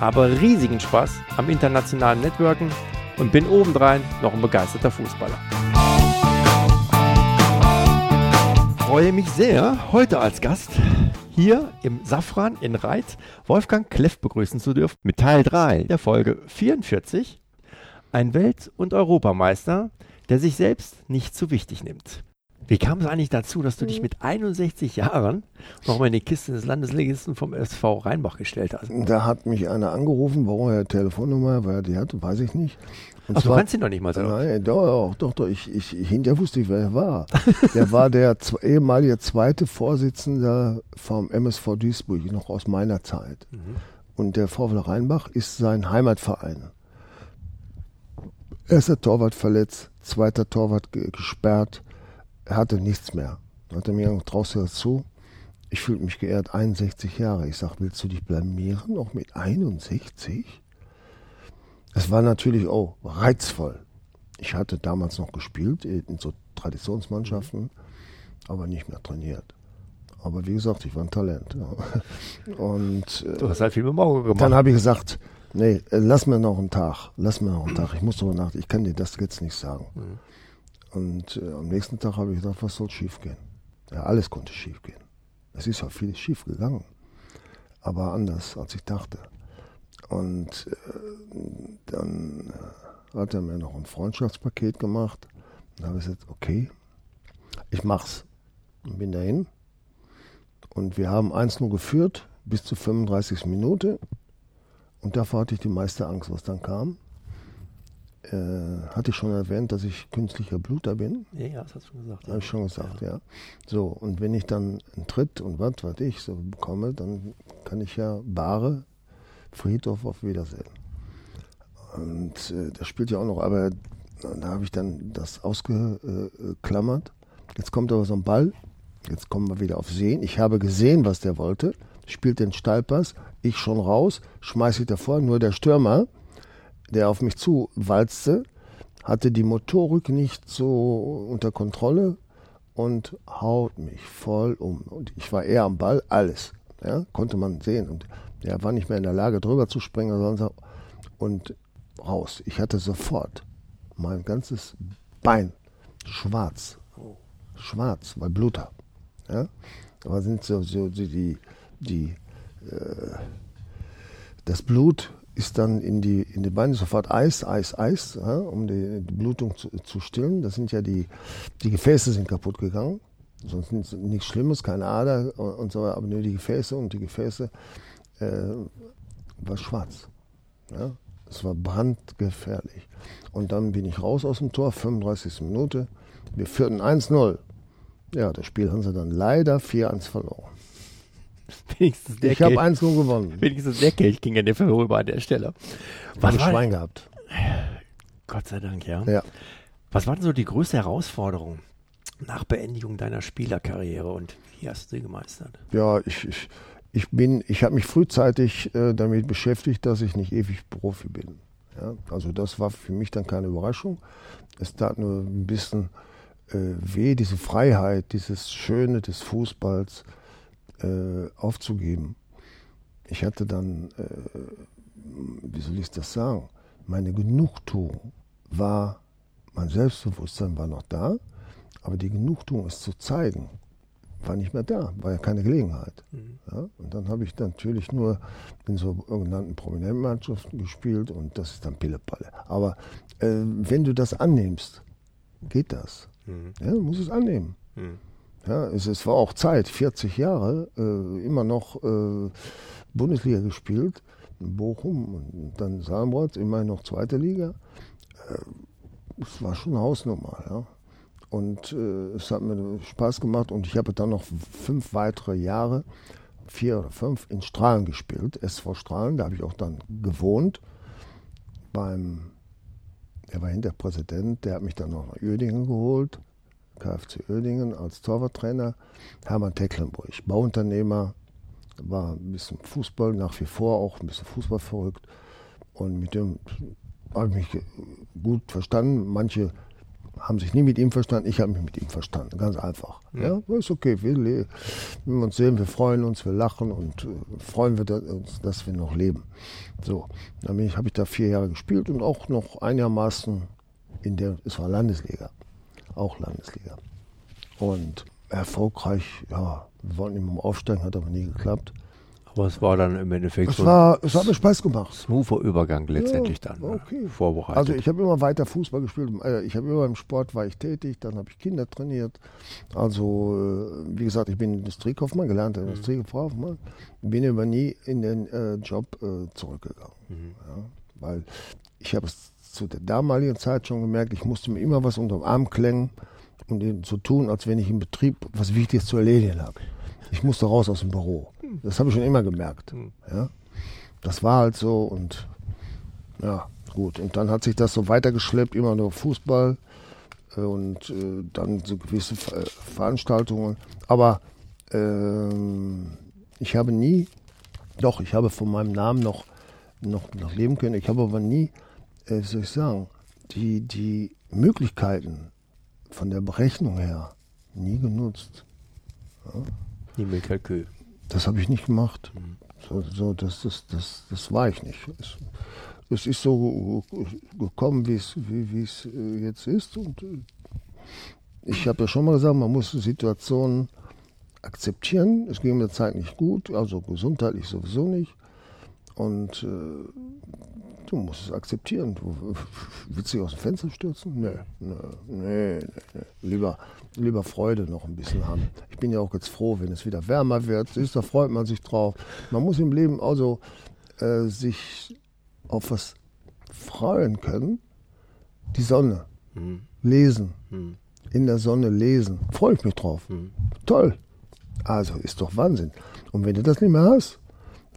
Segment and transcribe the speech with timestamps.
[0.00, 2.70] habe riesigen Spaß am internationalen Networken
[3.18, 5.38] und bin obendrein noch ein begeisterter Fußballer.
[8.78, 10.70] Freue mich sehr, heute als Gast
[11.34, 16.42] hier im Safran in Reit Wolfgang Kleff begrüßen zu dürfen mit Teil 3 der Folge
[16.46, 17.40] 44.
[18.12, 19.90] Ein Welt- und Europameister,
[20.28, 22.22] der sich selbst nicht zu wichtig nimmt.
[22.66, 25.42] Wie kam es eigentlich dazu, dass du dich mit 61 Jahren
[25.86, 28.90] nochmal in die Kiste des Landesligisten vom SV Rheinbach gestellt hast?
[29.06, 32.78] Da hat mich einer angerufen, warum er Telefonnummer, weil er die hatte, weiß ich nicht.
[33.28, 34.28] Und Ach, zwar, du kannst ihn doch nicht mal sagen.
[34.28, 35.46] Nein, doch, doch, doch.
[35.48, 37.26] Ich, ich, hinterher wusste ich, wer er war.
[37.74, 43.46] der war der ehemalige zweite Vorsitzende vom MSV Duisburg, noch aus meiner Zeit.
[43.50, 43.76] Mhm.
[44.16, 46.70] Und der VfL Rheinbach ist sein Heimatverein.
[48.68, 51.82] Erster Torwart verletzt, zweiter Torwart gesperrt,
[52.44, 53.38] er hatte nichts mehr.
[53.68, 55.04] Dann hat er mir gesagt, traust du das zu?
[55.70, 57.48] Ich fühlte mich geehrt, 61 Jahre.
[57.48, 60.62] Ich sage, willst du dich blamieren, auch mit 61?
[61.94, 63.80] Es war natürlich auch reizvoll.
[64.38, 67.70] Ich hatte damals noch gespielt in so Traditionsmannschaften,
[68.48, 69.44] aber nicht mehr trainiert.
[70.22, 71.56] Aber wie gesagt, ich war ein Talent.
[72.58, 74.40] Und du hast halt viel mit Auge gemacht.
[74.40, 75.18] Dann habe ich gesagt,
[75.52, 77.94] nee, lass mir noch einen Tag, lass mir noch einen Tag.
[77.94, 78.58] Ich muss darüber nachdenken.
[78.58, 79.86] Ich kann dir das jetzt nicht sagen.
[79.94, 80.18] Mhm.
[80.94, 83.36] Und äh, am nächsten Tag habe ich gedacht, was soll schief gehen?
[83.90, 85.00] Ja, alles konnte schief gehen.
[85.52, 86.84] Es ist ja vieles schief gegangen,
[87.80, 89.18] aber anders, als ich dachte.
[90.08, 91.34] Und äh,
[91.86, 92.52] dann
[93.14, 95.26] äh, hat er mir noch ein Freundschaftspaket gemacht.
[95.76, 96.70] Da habe ich gesagt, okay,
[97.70, 98.24] ich mach's.
[98.84, 99.46] Und bin dahin.
[100.74, 103.46] Und wir haben 1-0 geführt bis zur 35.
[103.46, 103.98] Minute.
[105.00, 106.98] Und davor hatte ich die meiste Angst, was dann kam
[108.32, 111.26] äh, hatte ich schon erwähnt, dass ich künstlicher Bluter bin.
[111.32, 112.28] Ja, ja, das hast du schon gesagt.
[112.28, 113.08] Habe ich schon gesagt, ja.
[113.08, 113.20] ja.
[113.66, 117.80] So, und wenn ich dann einen Tritt und was weiß ich so bekomme, dann kann
[117.80, 118.84] ich ja Bare,
[119.52, 120.64] Friedhof auf Wiedersehen.
[121.96, 123.70] Und äh, das spielt ja auch noch, aber
[124.20, 127.12] da habe ich dann das ausgeklammert.
[127.56, 128.52] Jetzt kommt aber so ein Ball,
[129.10, 130.22] jetzt kommen wir wieder auf Sehen.
[130.22, 131.72] Ich habe gesehen, was der wollte,
[132.06, 136.06] spielt den Steilpass, ich schon raus, schmeiße ich davor, nur der Stürmer,
[136.90, 138.44] der auf mich zu walzte,
[139.02, 142.16] hatte die Motorik nicht so unter Kontrolle
[142.74, 144.82] und haut mich voll um.
[144.82, 146.52] Und ich war eher am Ball, alles.
[146.82, 147.88] Ja, konnte man sehen.
[147.88, 148.06] Und
[148.42, 150.52] der war nicht mehr in der Lage, drüber zu springen sonst
[151.18, 151.54] und
[151.98, 152.42] raus.
[152.46, 153.44] Ich hatte sofort
[153.96, 154.76] mein ganzes
[155.22, 155.52] Bein
[156.04, 156.78] schwarz.
[157.54, 158.74] Schwarz, weil Blut habe.
[159.28, 159.48] Ja?
[160.04, 161.38] Aber sind so, so die,
[161.80, 162.16] die,
[162.70, 163.16] äh,
[164.44, 168.66] das Blut ist dann in die, in die Beine sofort Eis, Eis, Eis, ja, um
[168.66, 170.42] die, die Blutung zu, zu, stillen.
[170.42, 171.08] Das sind ja die,
[171.62, 173.00] die Gefäße sind kaputt gegangen.
[173.46, 177.50] Sonst nichts Schlimmes, keine Ader und so, aber nur die Gefäße und die Gefäße
[178.20, 178.26] äh,
[179.38, 180.08] war schwarz.
[180.70, 180.92] Ja.
[181.28, 182.88] Es war brandgefährlich.
[183.32, 185.42] Und dann bin ich raus aus dem Tor, 35.
[185.42, 185.88] Minute.
[186.34, 187.38] Wir führten 1-0.
[188.14, 190.53] Ja, das Spiel haben sie dann leider 4-1 verloren.
[191.78, 193.40] Wenigstens der ich habe eins nur gewonnen.
[193.40, 195.52] Wenigstens der Kelch ging an der vorüber an der Stelle.
[196.20, 197.08] Was war Schwein gehabt.
[198.26, 199.02] Gott sei Dank, ja.
[199.04, 199.22] ja.
[199.92, 201.58] Was war denn so die größte Herausforderung
[202.20, 205.58] nach Beendigung deiner Spielerkarriere und wie hast du sie gemeistert?
[205.72, 206.48] Ja, ich, ich,
[206.92, 211.38] ich bin, ich habe mich frühzeitig äh, damit beschäftigt, dass ich nicht ewig Profi bin.
[211.80, 213.98] Ja, also das war für mich dann keine Überraschung.
[214.60, 215.90] Es tat nur ein bisschen
[216.50, 220.04] äh, weh, diese Freiheit, dieses Schöne des Fußballs
[220.82, 222.16] äh, aufzugeben.
[223.06, 224.40] Ich hatte dann, äh,
[225.42, 226.48] wie soll ich das sagen,
[226.86, 228.12] meine Genugtuung
[228.50, 229.00] war,
[229.52, 231.16] mein Selbstbewusstsein war noch da,
[231.82, 233.50] aber die Genugtuung, es zu zeigen,
[234.26, 236.04] war nicht mehr da, war ja keine Gelegenheit.
[236.12, 236.38] Mhm.
[236.50, 236.68] Ja?
[236.78, 238.18] Und dann habe ich natürlich nur
[238.66, 242.30] in so sogenannten prominenten Mannschaften gespielt und das ist dann Pillepalle.
[242.48, 242.76] Aber
[243.18, 244.82] äh, wenn du das annimmst,
[245.48, 246.08] geht das.
[246.26, 246.52] Mhm.
[246.60, 247.54] Ja, du musst es annehmen.
[247.76, 247.98] Mhm.
[248.46, 252.30] Ja, es, es war auch Zeit, 40 Jahre, äh, immer noch äh,
[252.92, 254.02] Bundesliga gespielt,
[254.38, 257.54] Bochum und dann Salmrad, immerhin noch zweite Liga.
[258.28, 260.66] Äh, es war schon Hausnummer, ja.
[261.30, 265.84] Und äh, es hat mir Spaß gemacht und ich habe dann noch fünf weitere Jahre,
[266.46, 270.60] vier oder fünf, in Strahlen gespielt, SV Strahlen, da habe ich auch dann gewohnt.
[271.72, 272.30] beim,
[273.32, 276.20] der war hinter Präsident, der hat mich dann noch nach Uerdingen geholt,
[276.78, 278.74] KFC Uerdingen als Torwarttrainer.
[279.24, 281.14] Hermann Tecklenburg, Bauunternehmer,
[281.82, 285.06] war ein bisschen Fußball, nach wie vor auch ein bisschen Fußball verrückt.
[285.72, 286.38] Und mit dem
[287.14, 287.64] habe ich mich
[288.22, 289.06] gut verstanden.
[289.06, 289.52] Manche
[290.18, 293.00] haben sich nie mit ihm verstanden, ich habe mich mit ihm verstanden, ganz einfach.
[293.12, 294.46] Ja, ja ist okay, wir, wenn
[295.04, 298.72] wir uns sehen, wir freuen uns, wir lachen und äh, freuen wir uns, dass wir
[298.72, 299.24] noch leben.
[299.82, 300.06] So,
[300.42, 303.42] dann habe ich da vier Jahre gespielt und auch noch einigermaßen
[304.02, 305.30] in der, es war Landesliga,
[305.96, 306.78] auch Landesliga.
[307.58, 311.72] Und erfolgreich, ja, wir wollten immer aufsteigen, hat aber nie geklappt.
[312.36, 314.92] Aber es war dann im Endeffekt es so war, es hat mir Spaß gemacht.
[314.92, 316.60] Smoother Übergang letztendlich ja, dann.
[316.60, 316.80] Ne?
[316.82, 317.06] Okay.
[317.06, 317.56] Vorbereitet.
[317.56, 319.10] Also ich habe immer weiter Fußball gespielt.
[319.22, 320.98] Äh, ich habe immer im Sport war ich tätig.
[320.98, 322.18] Dann habe ich Kinder trainiert.
[322.74, 323.36] Also
[323.86, 325.68] äh, wie gesagt, ich bin Industriekaufmann, gelernter mhm.
[325.68, 326.58] Industriekaufmann.
[327.02, 329.94] Bin aber nie in den äh, Job äh, zurückgegangen.
[330.08, 330.34] Mhm.
[330.48, 330.64] Ja,
[330.96, 331.24] weil
[331.78, 335.16] ich habe es zu der damaligen Zeit schon gemerkt, ich musste mir immer was unter
[335.16, 335.90] dem Arm klängen
[336.48, 339.60] und um so tun, als wenn ich im Betrieb was Wichtiges zu erledigen habe.
[340.10, 341.32] Ich musste raus aus dem Büro.
[341.62, 342.72] Das habe ich schon immer gemerkt.
[342.72, 342.92] Hm.
[343.10, 343.28] Ja?
[344.02, 345.26] Das war halt so und
[346.22, 347.00] ja, gut.
[347.00, 349.56] Und dann hat sich das so weitergeschleppt, immer nur Fußball
[350.36, 353.56] äh, und äh, dann so gewisse Ver Veranstaltungen.
[353.88, 354.20] Aber
[354.72, 355.92] ähm,
[356.38, 357.08] ich habe nie,
[357.80, 359.24] doch, ich habe von meinem Namen noch,
[359.80, 360.74] noch, noch leben können.
[360.74, 361.50] Ich habe aber nie,
[362.06, 362.88] äh, soll ich sagen,
[363.30, 365.30] die, die Möglichkeiten
[365.90, 367.14] von der Berechnung her
[367.54, 368.44] nie genutzt.
[369.26, 369.42] Ja?
[369.96, 370.66] Nie mit Kalkül.
[371.08, 372.12] Das habe ich nicht gemacht.
[372.14, 372.36] Mhm.
[372.68, 374.78] So, so, das, das, das, das war ich nicht.
[374.98, 375.16] Es,
[375.90, 376.82] es ist so
[377.38, 379.76] gekommen, wie es, wie, es äh, jetzt ist.
[379.76, 380.18] Und äh,
[381.42, 383.68] ich habe ja schon mal gesagt, man muss Situationen
[384.42, 385.26] akzeptieren.
[385.30, 388.14] Es ging mir Zeit nicht gut, also gesundheitlich sowieso nicht.
[388.94, 390.53] Und äh,
[390.94, 391.94] du musst es akzeptieren.
[391.94, 392.34] Du
[392.88, 394.20] willst dich aus dem Fenster stürzen?
[394.20, 394.74] Nee, nee,
[395.08, 395.58] nee,
[395.92, 396.02] nee.
[396.22, 396.58] Lieber,
[396.96, 398.48] lieber Freude noch ein bisschen haben.
[398.70, 400.68] Ich bin ja auch jetzt froh, wenn es wieder wärmer wird.
[400.70, 401.94] Siehst, da freut man sich drauf.
[402.30, 403.40] Man muss im Leben also
[403.98, 404.96] äh, sich
[405.48, 405.94] auf was
[406.52, 407.58] freuen können.
[408.56, 409.06] Die Sonne.
[409.34, 409.62] Mhm.
[409.82, 410.32] Lesen.
[410.50, 410.76] Mhm.
[411.10, 412.20] In der Sonne lesen.
[412.30, 413.08] Freue ich mich drauf.
[413.08, 413.32] Mhm.
[413.66, 413.98] Toll.
[414.62, 415.72] Also ist doch Wahnsinn.
[416.12, 417.18] Und wenn du das nicht mehr hast,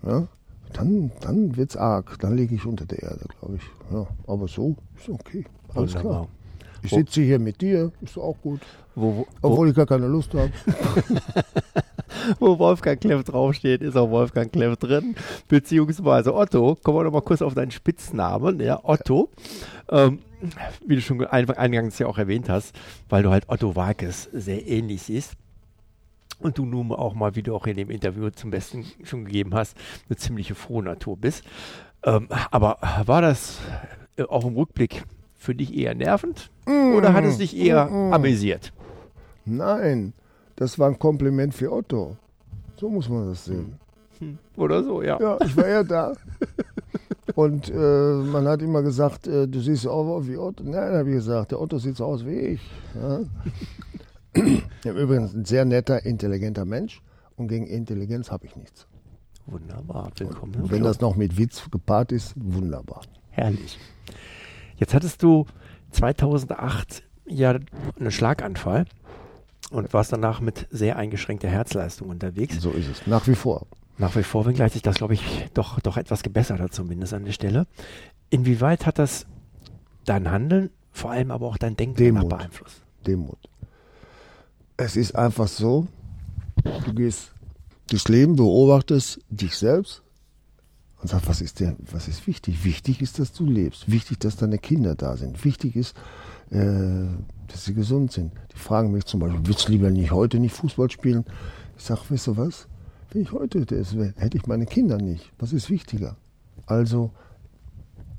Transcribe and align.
ja, 0.05 0.27
dann, 0.73 1.11
dann 1.21 1.55
wird 1.57 1.71
es 1.71 1.77
arg. 1.77 2.17
Dann 2.19 2.35
liege 2.35 2.55
ich 2.55 2.65
unter 2.65 2.85
der 2.85 3.03
Erde, 3.03 3.25
glaube 3.39 3.55
ich. 3.57 3.63
Ja, 3.91 4.07
aber 4.27 4.47
so 4.47 4.75
ist 4.97 5.09
okay. 5.09 5.45
Alles 5.73 5.93
Wunderbar. 5.95 6.11
klar. 6.11 6.27
Ich 6.83 6.91
sitze 6.91 7.21
hier 7.21 7.39
mit 7.39 7.61
dir, 7.61 7.91
ist 8.01 8.17
auch 8.17 8.37
gut. 8.41 8.61
Wo, 8.95 9.15
wo, 9.17 9.27
Obwohl 9.41 9.69
ich 9.69 9.75
gar 9.75 9.85
keine 9.85 10.07
Lust 10.07 10.33
habe. 10.33 10.51
wo 12.39 12.57
Wolfgang 12.59 12.99
Kleff 13.01 13.23
draufsteht, 13.23 13.81
ist 13.81 13.97
auch 13.97 14.09
Wolfgang 14.09 14.51
Kleff 14.51 14.77
drin. 14.77 15.15
Beziehungsweise 15.47 16.33
Otto. 16.33 16.77
Kommen 16.83 16.99
wir 16.99 17.03
noch 17.03 17.11
mal 17.11 17.21
kurz 17.21 17.41
auf 17.41 17.55
deinen 17.55 17.71
Spitznamen, 17.71 18.59
ja, 18.59 18.79
Otto. 18.83 19.29
Ähm, 19.89 20.19
wie 20.85 20.95
du 20.95 21.01
schon 21.01 21.25
eingangs 21.25 21.97
ja 21.99 22.07
auch 22.07 22.17
erwähnt 22.17 22.47
hast, 22.47 22.75
weil 23.09 23.23
du 23.23 23.31
halt 23.31 23.49
Otto 23.49 23.75
Walkes 23.75 24.29
sehr 24.31 24.67
ähnlich 24.67 25.01
siehst 25.03 25.35
und 26.39 26.57
du 26.57 26.65
nun 26.65 26.91
auch 26.91 27.13
mal, 27.13 27.35
wie 27.35 27.43
du 27.43 27.55
auch 27.55 27.67
in 27.67 27.77
dem 27.77 27.89
Interview 27.89 28.29
zum 28.29 28.51
Besten 28.51 28.85
schon 29.03 29.25
gegeben 29.25 29.53
hast, 29.53 29.77
eine 30.09 30.17
ziemliche 30.17 30.55
frohe 30.55 30.83
Natur 30.83 31.17
bist. 31.17 31.43
Ähm, 32.03 32.27
aber 32.51 32.77
war 33.05 33.21
das 33.21 33.59
äh, 34.17 34.23
auch 34.23 34.45
im 34.45 34.55
Rückblick 34.55 35.03
für 35.35 35.55
dich 35.55 35.75
eher 35.75 35.95
nervend 35.95 36.51
mm, 36.65 36.95
oder 36.95 37.13
hat 37.13 37.23
es 37.23 37.37
dich 37.37 37.55
eher 37.55 37.85
mm, 37.85 38.09
mm. 38.09 38.13
amüsiert? 38.13 38.73
Nein, 39.45 40.13
das 40.55 40.77
war 40.77 40.89
ein 40.89 40.99
Kompliment 40.99 41.53
für 41.53 41.71
Otto. 41.71 42.17
So 42.75 42.89
muss 42.89 43.09
man 43.09 43.29
das 43.29 43.45
sehen. 43.45 43.79
Hm. 44.19 44.37
Oder 44.55 44.83
so, 44.83 45.01
ja. 45.01 45.19
Ja, 45.19 45.37
ich 45.43 45.55
war 45.55 45.65
eher 45.65 45.83
da. 45.83 46.13
Und 47.35 47.69
äh, 47.69 47.75
man 47.75 48.47
hat 48.47 48.61
immer 48.61 48.81
gesagt, 48.81 49.27
äh, 49.27 49.47
du 49.47 49.59
siehst 49.59 49.87
auch 49.87 50.21
wie 50.25 50.37
Otto. 50.37 50.63
Nein, 50.63 50.93
habe 50.93 51.09
ich 51.09 51.15
gesagt, 51.15 51.51
der 51.51 51.61
Otto 51.61 51.77
sieht 51.77 51.97
so 51.97 52.05
aus 52.05 52.25
wie 52.25 52.39
ich. 52.39 52.61
Ja? 52.95 53.19
Übrigens 54.83 55.33
ein 55.33 55.45
sehr 55.45 55.65
netter, 55.65 56.05
intelligenter 56.05 56.65
Mensch 56.65 57.01
und 57.35 57.47
gegen 57.47 57.67
Intelligenz 57.67 58.31
habe 58.31 58.45
ich 58.45 58.55
nichts. 58.55 58.87
Wunderbar, 59.45 60.11
willkommen. 60.17 60.55
Und 60.55 60.71
wenn 60.71 60.83
das 60.83 60.99
noch 60.99 61.15
mit 61.15 61.37
Witz 61.37 61.69
gepaart 61.71 62.11
ist, 62.11 62.33
wunderbar. 62.35 63.01
Herrlich. 63.29 63.79
Jetzt 64.75 64.93
hattest 64.93 65.23
du 65.23 65.45
2008 65.91 67.03
ja 67.25 67.57
einen 67.99 68.11
Schlaganfall 68.11 68.85
und 69.71 69.93
warst 69.93 70.11
danach 70.11 70.41
mit 70.41 70.67
sehr 70.69 70.97
eingeschränkter 70.97 71.47
Herzleistung 71.47 72.09
unterwegs. 72.09 72.61
So 72.61 72.71
ist 72.71 72.89
es, 72.89 73.07
nach 73.07 73.27
wie 73.27 73.35
vor. 73.35 73.67
Nach 73.97 74.15
wie 74.15 74.23
vor, 74.23 74.45
wenngleich 74.45 74.73
sich 74.73 74.83
das, 74.83 74.97
glaube 74.97 75.15
ich, 75.15 75.49
doch, 75.53 75.79
doch 75.79 75.97
etwas 75.97 76.21
gebessert 76.21 76.59
hat, 76.59 76.73
zumindest 76.73 77.13
an 77.13 77.25
der 77.25 77.31
Stelle. 77.31 77.65
Inwieweit 78.29 78.85
hat 78.85 78.99
das 78.99 79.25
dein 80.05 80.29
Handeln, 80.29 80.69
vor 80.91 81.11
allem 81.11 81.31
aber 81.31 81.47
auch 81.47 81.57
dein 81.57 81.75
Denken 81.75 81.95
Demut. 81.95 82.29
beeinflusst? 82.29 82.83
Demut. 83.07 83.39
Es 84.79 84.95
ist 84.95 85.15
einfach 85.15 85.47
so, 85.47 85.87
du 86.63 86.93
gehst 86.93 87.31
durchs 87.89 88.07
Leben, 88.09 88.35
beobachtest 88.35 89.19
dich 89.27 89.57
selbst 89.57 90.03
und 91.01 91.09
sagst, 91.09 91.27
was 91.27 91.41
ist, 91.41 91.59
der, 91.59 91.75
was 91.91 92.07
ist 92.07 92.27
wichtig? 92.27 92.63
Wichtig 92.63 93.01
ist, 93.01 93.17
dass 93.17 93.33
du 93.33 93.47
lebst. 93.47 93.91
Wichtig, 93.91 94.19
dass 94.19 94.35
deine 94.35 94.59
Kinder 94.59 94.93
da 94.93 95.17
sind. 95.17 95.43
Wichtig 95.43 95.75
ist, 95.75 95.97
äh, 96.51 97.07
dass 97.47 97.65
sie 97.65 97.73
gesund 97.73 98.11
sind. 98.11 98.33
Die 98.53 98.59
fragen 98.59 98.91
mich 98.91 99.05
zum 99.05 99.19
Beispiel, 99.19 99.41
willst 99.45 99.67
du 99.67 99.71
lieber 99.71 99.89
nicht 99.89 100.11
heute 100.11 100.37
nicht 100.37 100.53
Fußball 100.53 100.91
spielen? 100.91 101.25
Ich 101.75 101.83
sage, 101.83 102.01
weißt 102.09 102.27
du 102.27 102.37
was? 102.37 102.67
Wenn 103.11 103.23
ich 103.23 103.31
heute 103.31 103.65
das 103.65 103.97
wäre, 103.97 104.13
hätte 104.17 104.37
ich 104.37 104.45
meine 104.45 104.67
Kinder 104.67 104.97
nicht. 104.97 105.31
Was 105.39 105.53
ist 105.53 105.71
wichtiger? 105.71 106.17
Also 106.67 107.09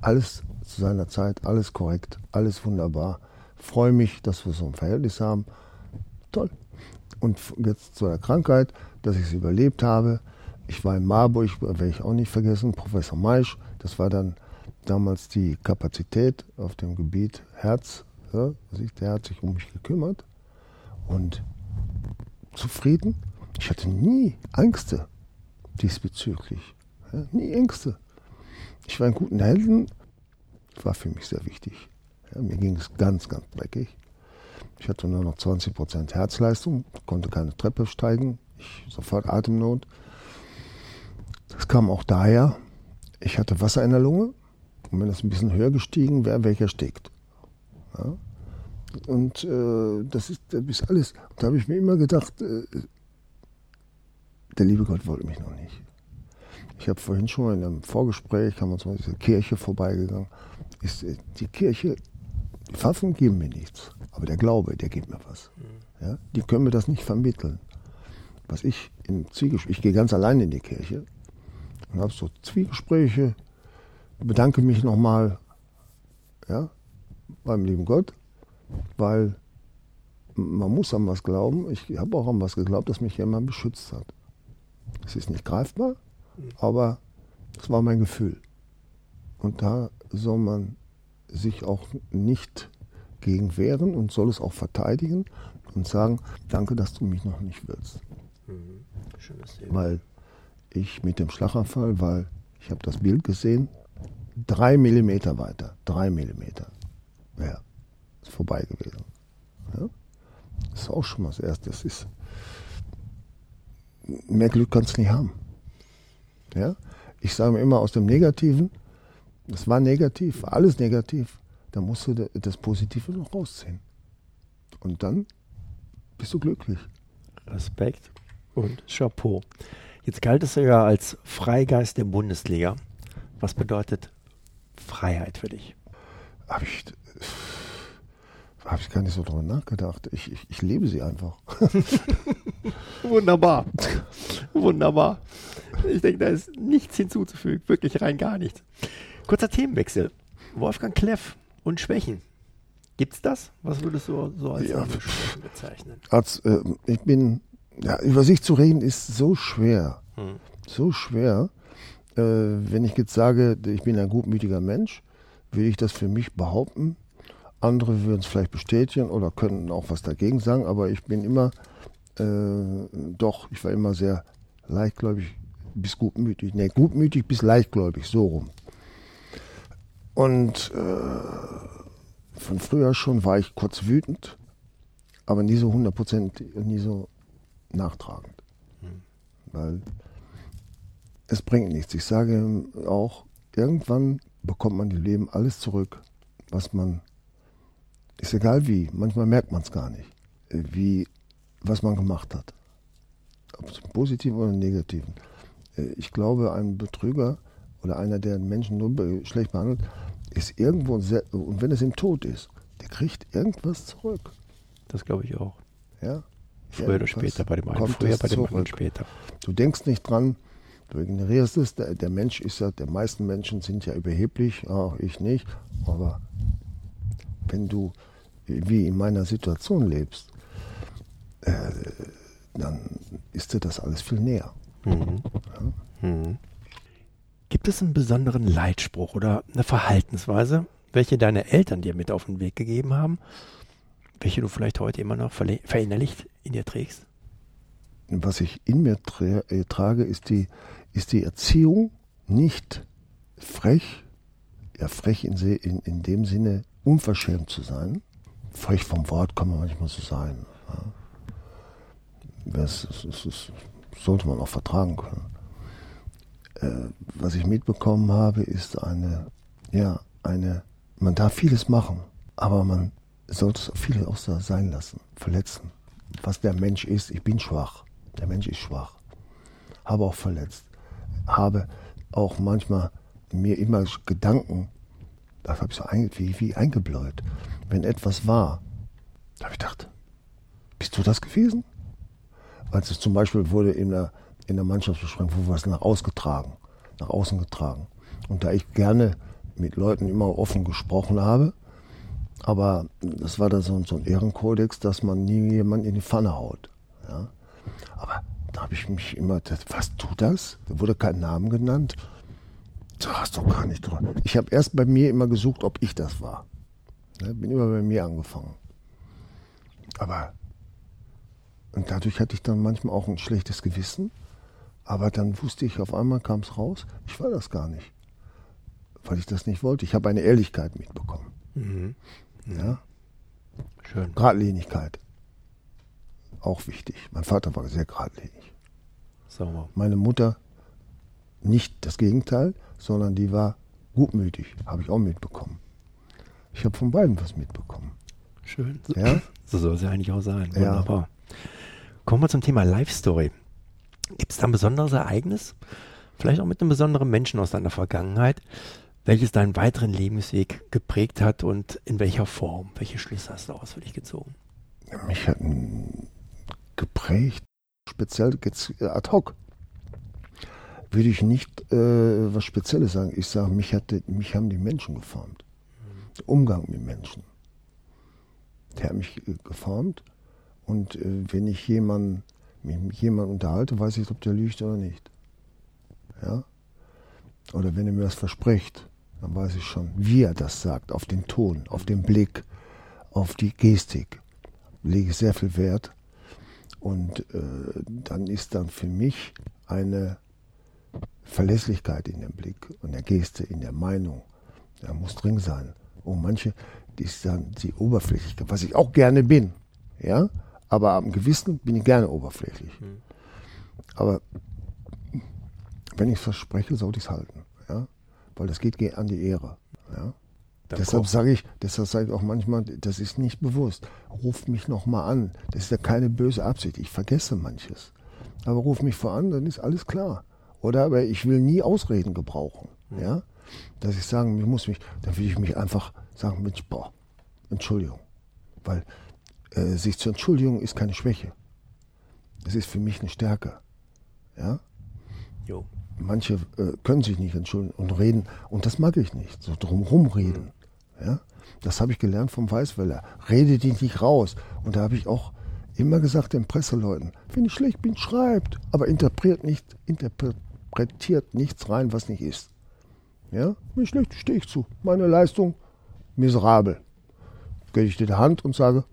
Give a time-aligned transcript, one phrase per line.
[0.01, 3.21] alles zu seiner Zeit, alles korrekt, alles wunderbar.
[3.55, 5.45] Freue mich, dass wir so ein Verhältnis haben
[6.33, 6.51] toll.
[7.21, 10.21] Und jetzt zu der Krankheit, dass ich es überlebt habe.
[10.67, 13.57] Ich war in Marburg, werde ich auch nicht vergessen, Professor Maisch.
[13.79, 14.37] Das war dann
[14.85, 18.05] damals die Kapazität auf dem Gebiet Herz.
[18.33, 18.53] Ja,
[19.01, 20.25] der hat sich um mich gekümmert.
[21.07, 21.43] Und
[22.55, 23.17] zufrieden.
[23.59, 25.09] Ich hatte nie Ängste
[25.81, 26.75] diesbezüglich.
[27.13, 27.99] Ja, nie Ängste.
[28.87, 29.87] Ich war in guten Händen.
[30.83, 31.89] War für mich sehr wichtig.
[32.35, 33.97] Ja, mir ging es ganz, ganz dreckig.
[34.79, 39.87] Ich hatte nur noch 20 Prozent Herzleistung, konnte keine Treppe steigen, ich sofort Atemnot.
[41.49, 42.57] Das kam auch daher,
[43.21, 44.35] ich hatte Wasser in der Lunge
[44.91, 47.11] Und wenn das ein bisschen höher gestiegen wäre, wäre ich erstickt.
[47.97, 48.17] Ja?
[49.07, 51.13] Und äh, das, ist, das ist alles.
[51.37, 52.65] Da habe ich mir immer gedacht, äh,
[54.57, 55.83] der liebe Gott wollte mich noch nicht.
[56.79, 60.27] Ich habe vorhin schon mal in einem Vorgespräch, haben wir uns mal diese Kirche vorbeigegangen.
[60.81, 61.97] Ist, äh, die Kirche,
[62.71, 65.51] die Waffen geben mir nichts, aber der Glaube, der gibt mir was.
[66.01, 66.19] Ja?
[66.35, 67.59] Die können mir das nicht vermitteln.
[68.47, 71.05] Was ich im Zwiegespräch, ich gehe ganz allein in die Kirche
[71.93, 73.35] und habe so Zwiegespräche,
[74.19, 75.39] bedanke mich nochmal
[76.49, 76.71] ja,
[77.45, 78.15] beim lieben Gott,
[78.97, 79.37] weil
[80.35, 81.71] man muss an was glauben.
[81.71, 84.07] Ich habe auch an was geglaubt, das mich jemand beschützt hat.
[85.05, 85.97] Es ist nicht greifbar,
[86.59, 86.99] aber
[87.61, 88.41] es war mein Gefühl.
[89.39, 90.77] Und da soll man
[91.29, 92.71] sich auch nicht
[93.21, 95.25] gegen wehren und soll es auch verteidigen
[95.75, 98.01] und sagen, danke, dass du mich noch nicht willst.
[98.47, 98.85] Mhm.
[99.19, 100.01] Schönes Weil
[100.71, 102.27] ich mit dem Schlaganfall, weil
[102.61, 103.69] ich habe das Bild gesehen,
[104.47, 106.71] drei Millimeter weiter, drei Millimeter,
[107.39, 107.61] ja,
[108.23, 109.05] ist vorbei gewesen.
[109.77, 109.89] Ja?
[110.71, 111.71] Das ist auch schon mal das Erste.
[111.71, 112.07] Das ist,
[114.29, 115.33] mehr Glück kannst du nicht haben.
[116.55, 116.77] Ja?
[117.21, 118.71] Ich sage mir immer aus dem Negativen,
[119.49, 121.39] das war negativ, alles negativ,
[121.73, 123.81] da musst du das Positive noch rausziehen.
[124.81, 125.27] Und dann
[126.17, 126.79] bist du glücklich.
[127.47, 128.11] Respekt
[128.55, 129.41] und Chapeau.
[130.05, 132.77] Jetzt galtest du ja als Freigeist der Bundesliga.
[133.41, 134.11] Was bedeutet
[134.77, 135.75] Freiheit für dich?
[136.49, 136.85] Habe ich,
[138.65, 140.09] hab ich gar nicht so drüber nachgedacht.
[140.13, 141.39] Ich, ich, ich lebe sie einfach.
[143.03, 143.67] Wunderbar.
[144.53, 145.19] Wunderbar.
[145.89, 147.63] Ich denke, da ist nichts hinzuzufügen.
[147.67, 148.63] Wirklich rein gar nichts.
[149.29, 150.11] Kurzer Themenwechsel.
[150.55, 152.23] Wolfgang Kleff und Schwächen.
[152.97, 153.51] Gibt es das?
[153.63, 156.01] Was würdest du so als ja, Schwächen bezeichnen?
[156.09, 157.43] Als, äh, ich bin,
[157.85, 160.01] ja, über sich zu reden ist so schwer.
[160.15, 160.37] Hm.
[160.67, 161.51] So schwer.
[162.17, 165.03] Äh, wenn ich jetzt sage, ich bin ein gutmütiger Mensch,
[165.53, 166.97] will ich das für mich behaupten.
[167.61, 171.51] Andere würden es vielleicht bestätigen oder könnten auch was dagegen sagen, aber ich bin immer,
[172.19, 174.25] äh, doch, ich war immer sehr
[174.69, 175.37] leichtgläubig
[175.75, 176.55] bis gutmütig.
[176.55, 178.51] Ne, gutmütig bis leichtgläubig, so rum.
[180.19, 184.37] Und äh, von früher schon war ich kurz wütend,
[185.27, 187.09] aber nie so 100%, nie so
[187.71, 188.35] nachtragend.
[188.81, 189.03] Hm.
[189.53, 189.81] Weil
[191.29, 191.95] es bringt nichts.
[191.95, 196.01] Ich sage auch, irgendwann bekommt man im Leben alles zurück,
[196.51, 197.01] was man,
[198.21, 200.11] ist egal wie, manchmal merkt man es gar nicht,
[200.51, 201.07] wie,
[201.61, 202.53] was man gemacht hat.
[203.57, 205.05] Ob es positiv oder negativ.
[205.77, 207.39] Äh, ich glaube, ein Betrüger
[207.85, 209.79] oder einer, der Menschen nur schlecht behandelt,
[210.39, 212.49] ist irgendwo, und wenn es im Tod ist,
[212.81, 214.33] der kriegt irgendwas zurück.
[214.89, 215.55] Das glaube ich auch.
[216.01, 216.23] Ja.
[216.71, 219.07] Früher oder später, bei dem einen früher, bei dem anderen später.
[219.45, 220.37] Du denkst nicht dran,
[220.91, 224.99] du ignorierst es, der, der, Mensch ist ja, der meisten Menschen sind ja überheblich, auch
[224.99, 225.47] ich nicht,
[225.87, 226.21] aber
[227.49, 227.93] wenn du
[228.47, 230.29] wie in meiner Situation lebst,
[231.43, 231.71] äh,
[232.55, 232.81] dann
[233.33, 234.53] ist dir das alles viel näher.
[234.85, 235.23] Mhm.
[236.03, 236.09] Ja?
[236.09, 236.39] Mhm.
[237.49, 242.41] Gibt es einen besonderen Leitspruch oder eine Verhaltensweise, welche deine Eltern dir mit auf den
[242.41, 243.19] Weg gegeben haben,
[244.21, 247.07] welche du vielleicht heute immer noch verinnerlicht in dir trägst?
[248.09, 250.49] Was ich in mir tra äh, trage, ist die,
[250.93, 251.91] ist die Erziehung
[252.27, 252.87] nicht
[253.37, 254.05] frech,
[254.79, 258.03] ja frech in, in, in dem Sinne unverschämt zu sein.
[258.53, 260.47] Frech vom Wort kann man manchmal so sein.
[260.69, 260.85] Ja.
[262.47, 263.53] Das, das, das,
[263.99, 265.38] sollte man auch vertragen können.
[266.61, 266.71] Äh,
[267.15, 269.27] was ich mitbekommen habe, ist eine,
[269.71, 270.63] ja, eine,
[270.99, 272.01] man darf vieles machen,
[272.37, 272.93] aber man
[273.29, 275.71] sollte es vieles auch sein lassen, verletzen.
[276.23, 277.85] Was der Mensch ist, ich bin schwach.
[278.19, 278.95] Der Mensch ist schwach.
[279.85, 280.65] Habe auch verletzt.
[281.27, 281.69] Habe
[282.13, 282.91] auch manchmal
[283.33, 284.69] mir immer Gedanken,
[285.43, 287.23] das habe ich so ein, wie, wie eingebläut.
[287.69, 288.63] Wenn etwas war,
[289.39, 289.89] da habe ich gedacht,
[290.79, 291.65] bist du das gewesen?
[292.71, 294.13] Als es zum Beispiel wurde in der,
[294.49, 296.57] in der Mannschaftsbesprechung, wir es nach ausgetragen,
[297.01, 297.87] nach außen getragen.
[298.29, 299.17] Und da ich gerne
[299.57, 301.53] mit Leuten immer offen gesprochen habe,
[302.43, 306.35] aber das war da so, so ein Ehrenkodex, dass man nie jemanden in die Pfanne
[306.37, 306.71] haut.
[307.09, 307.29] Ja?
[307.97, 310.59] Aber da habe ich mich immer, was du das?
[310.69, 311.97] Da wurde kein Name genannt.
[312.99, 314.15] Da hast du gar nicht drüber.
[314.25, 316.47] Ich habe erst bei mir immer gesucht, ob ich das war.
[317.21, 318.55] Ja, bin immer bei mir angefangen.
[319.99, 320.33] Aber
[321.73, 324.11] und dadurch hatte ich dann manchmal auch ein schlechtes Gewissen.
[324.89, 327.93] Aber dann wusste ich, auf einmal kam es raus, ich war das gar nicht.
[329.05, 329.85] Weil ich das nicht wollte.
[329.85, 331.31] Ich habe eine Ehrlichkeit mitbekommen.
[331.55, 331.95] Mhm.
[332.47, 332.79] Ja.
[333.85, 334.15] Schön.
[334.15, 334.99] Gradlinigkeit.
[336.41, 336.97] Auch wichtig.
[337.11, 338.55] Mein Vater war sehr geradlinig.
[339.29, 339.69] Sauber.
[339.75, 340.39] Meine Mutter
[341.43, 343.59] nicht das Gegenteil, sondern die war
[343.95, 345.59] gutmütig, habe ich auch mitbekommen.
[346.55, 347.93] Ich habe von beiden was mitbekommen.
[348.43, 348.81] Schön.
[348.97, 349.21] Ja?
[349.45, 350.51] So soll es ja eigentlich auch sein.
[350.55, 350.71] Ja.
[350.71, 351.11] Wunderbar.
[352.07, 353.31] Kommen wir zum Thema Life Story.
[354.17, 355.55] Gibt es da ein besonderes Ereignis,
[356.19, 358.41] vielleicht auch mit einem besonderen Menschen aus deiner Vergangenheit,
[359.05, 362.71] welches deinen weiteren Lebensweg geprägt hat und in welcher Form?
[362.77, 364.35] Welche Schlüsse hast du daraus für dich gezogen?
[365.07, 365.39] Mich hat
[366.77, 367.45] geprägt,
[367.89, 369.35] speziell jetzt äh, ad hoc.
[370.91, 373.13] Würde ich nicht äh, was Spezielles sagen.
[373.15, 375.45] Ich sage, mich, hatte, mich haben die Menschen geformt.
[376.19, 377.23] Der Umgang mit Menschen.
[378.79, 380.03] Der hat mich äh, geformt.
[380.65, 382.23] Und äh, wenn ich jemanden,
[382.69, 385.11] mich mit jemandem unterhalte, weiß ich, ob der lügt oder nicht.
[386.23, 386.45] Ja?
[387.53, 388.89] Oder wenn er mir was verspricht,
[389.21, 392.45] dann weiß ich schon, wie er das sagt, auf den Ton, auf den Blick,
[393.11, 394.21] auf die Gestik.
[394.83, 395.93] Lege ich sehr viel Wert.
[396.81, 399.35] Und äh, dann ist dann für mich
[399.67, 400.19] eine
[401.25, 404.23] Verlässlichkeit in dem Blick, in der Geste, in der Meinung.
[404.81, 405.73] Da muss drin sein.
[406.05, 406.55] Und manche,
[406.99, 409.53] die ist dann die Oberflächlichkeit, was ich auch gerne bin.
[409.99, 410.29] Ja,
[410.69, 412.73] aber am Gewissen bin ich gerne oberflächlich.
[413.97, 414.21] Aber
[415.97, 417.43] wenn ich es verspreche, sollte ich es halten.
[417.69, 417.87] Ja,
[418.37, 419.57] weil das geht ge- an die Ehre.
[419.95, 420.13] Ja.
[420.69, 423.89] Dann Deshalb sage ich, deshalb sage ich auch manchmal, das ist nicht bewusst.
[424.23, 425.33] Ruf mich nochmal an.
[425.51, 426.77] Das ist ja keine böse Absicht.
[426.77, 427.93] Ich vergesse manches.
[428.45, 430.25] Aber ruf mich vor an, dann ist alles klar.
[430.61, 432.69] Oder aber ich will nie Ausreden gebrauchen.
[433.01, 433.23] Ja?
[433.81, 436.93] Dass ich sagen, ich muss mich, dann will ich mich einfach sagen, Mensch, boah,
[437.49, 438.01] Entschuldigung.
[438.63, 438.85] Weil
[439.55, 441.33] äh, sich zu entschuldigen ist keine Schwäche.
[442.47, 443.59] Es ist für mich eine Stärke.
[444.37, 444.61] Ja?
[445.47, 445.65] Jo.
[445.99, 448.25] Manche äh, können sich nicht entschuldigen und reden.
[448.51, 449.43] Und das mag ich nicht.
[449.43, 450.53] So drumherum reden.
[451.01, 451.21] Ja?
[451.63, 453.03] Das habe ich gelernt vom Weißweller.
[453.29, 454.37] Rede dich nicht raus.
[454.65, 455.33] Und da habe ich auch
[455.77, 458.59] immer gesagt den Presseleuten, wenn ich schlecht bin, schreibt.
[458.73, 462.51] Aber interpretiert, nicht, interpretiert nichts rein, was nicht ist.
[463.31, 463.57] Ja?
[463.75, 464.67] Wenn ich schlecht stehe ich zu.
[464.83, 465.55] Meine Leistung
[466.17, 466.81] miserabel.
[467.73, 468.85] Gebe ich dir die Hand und sage,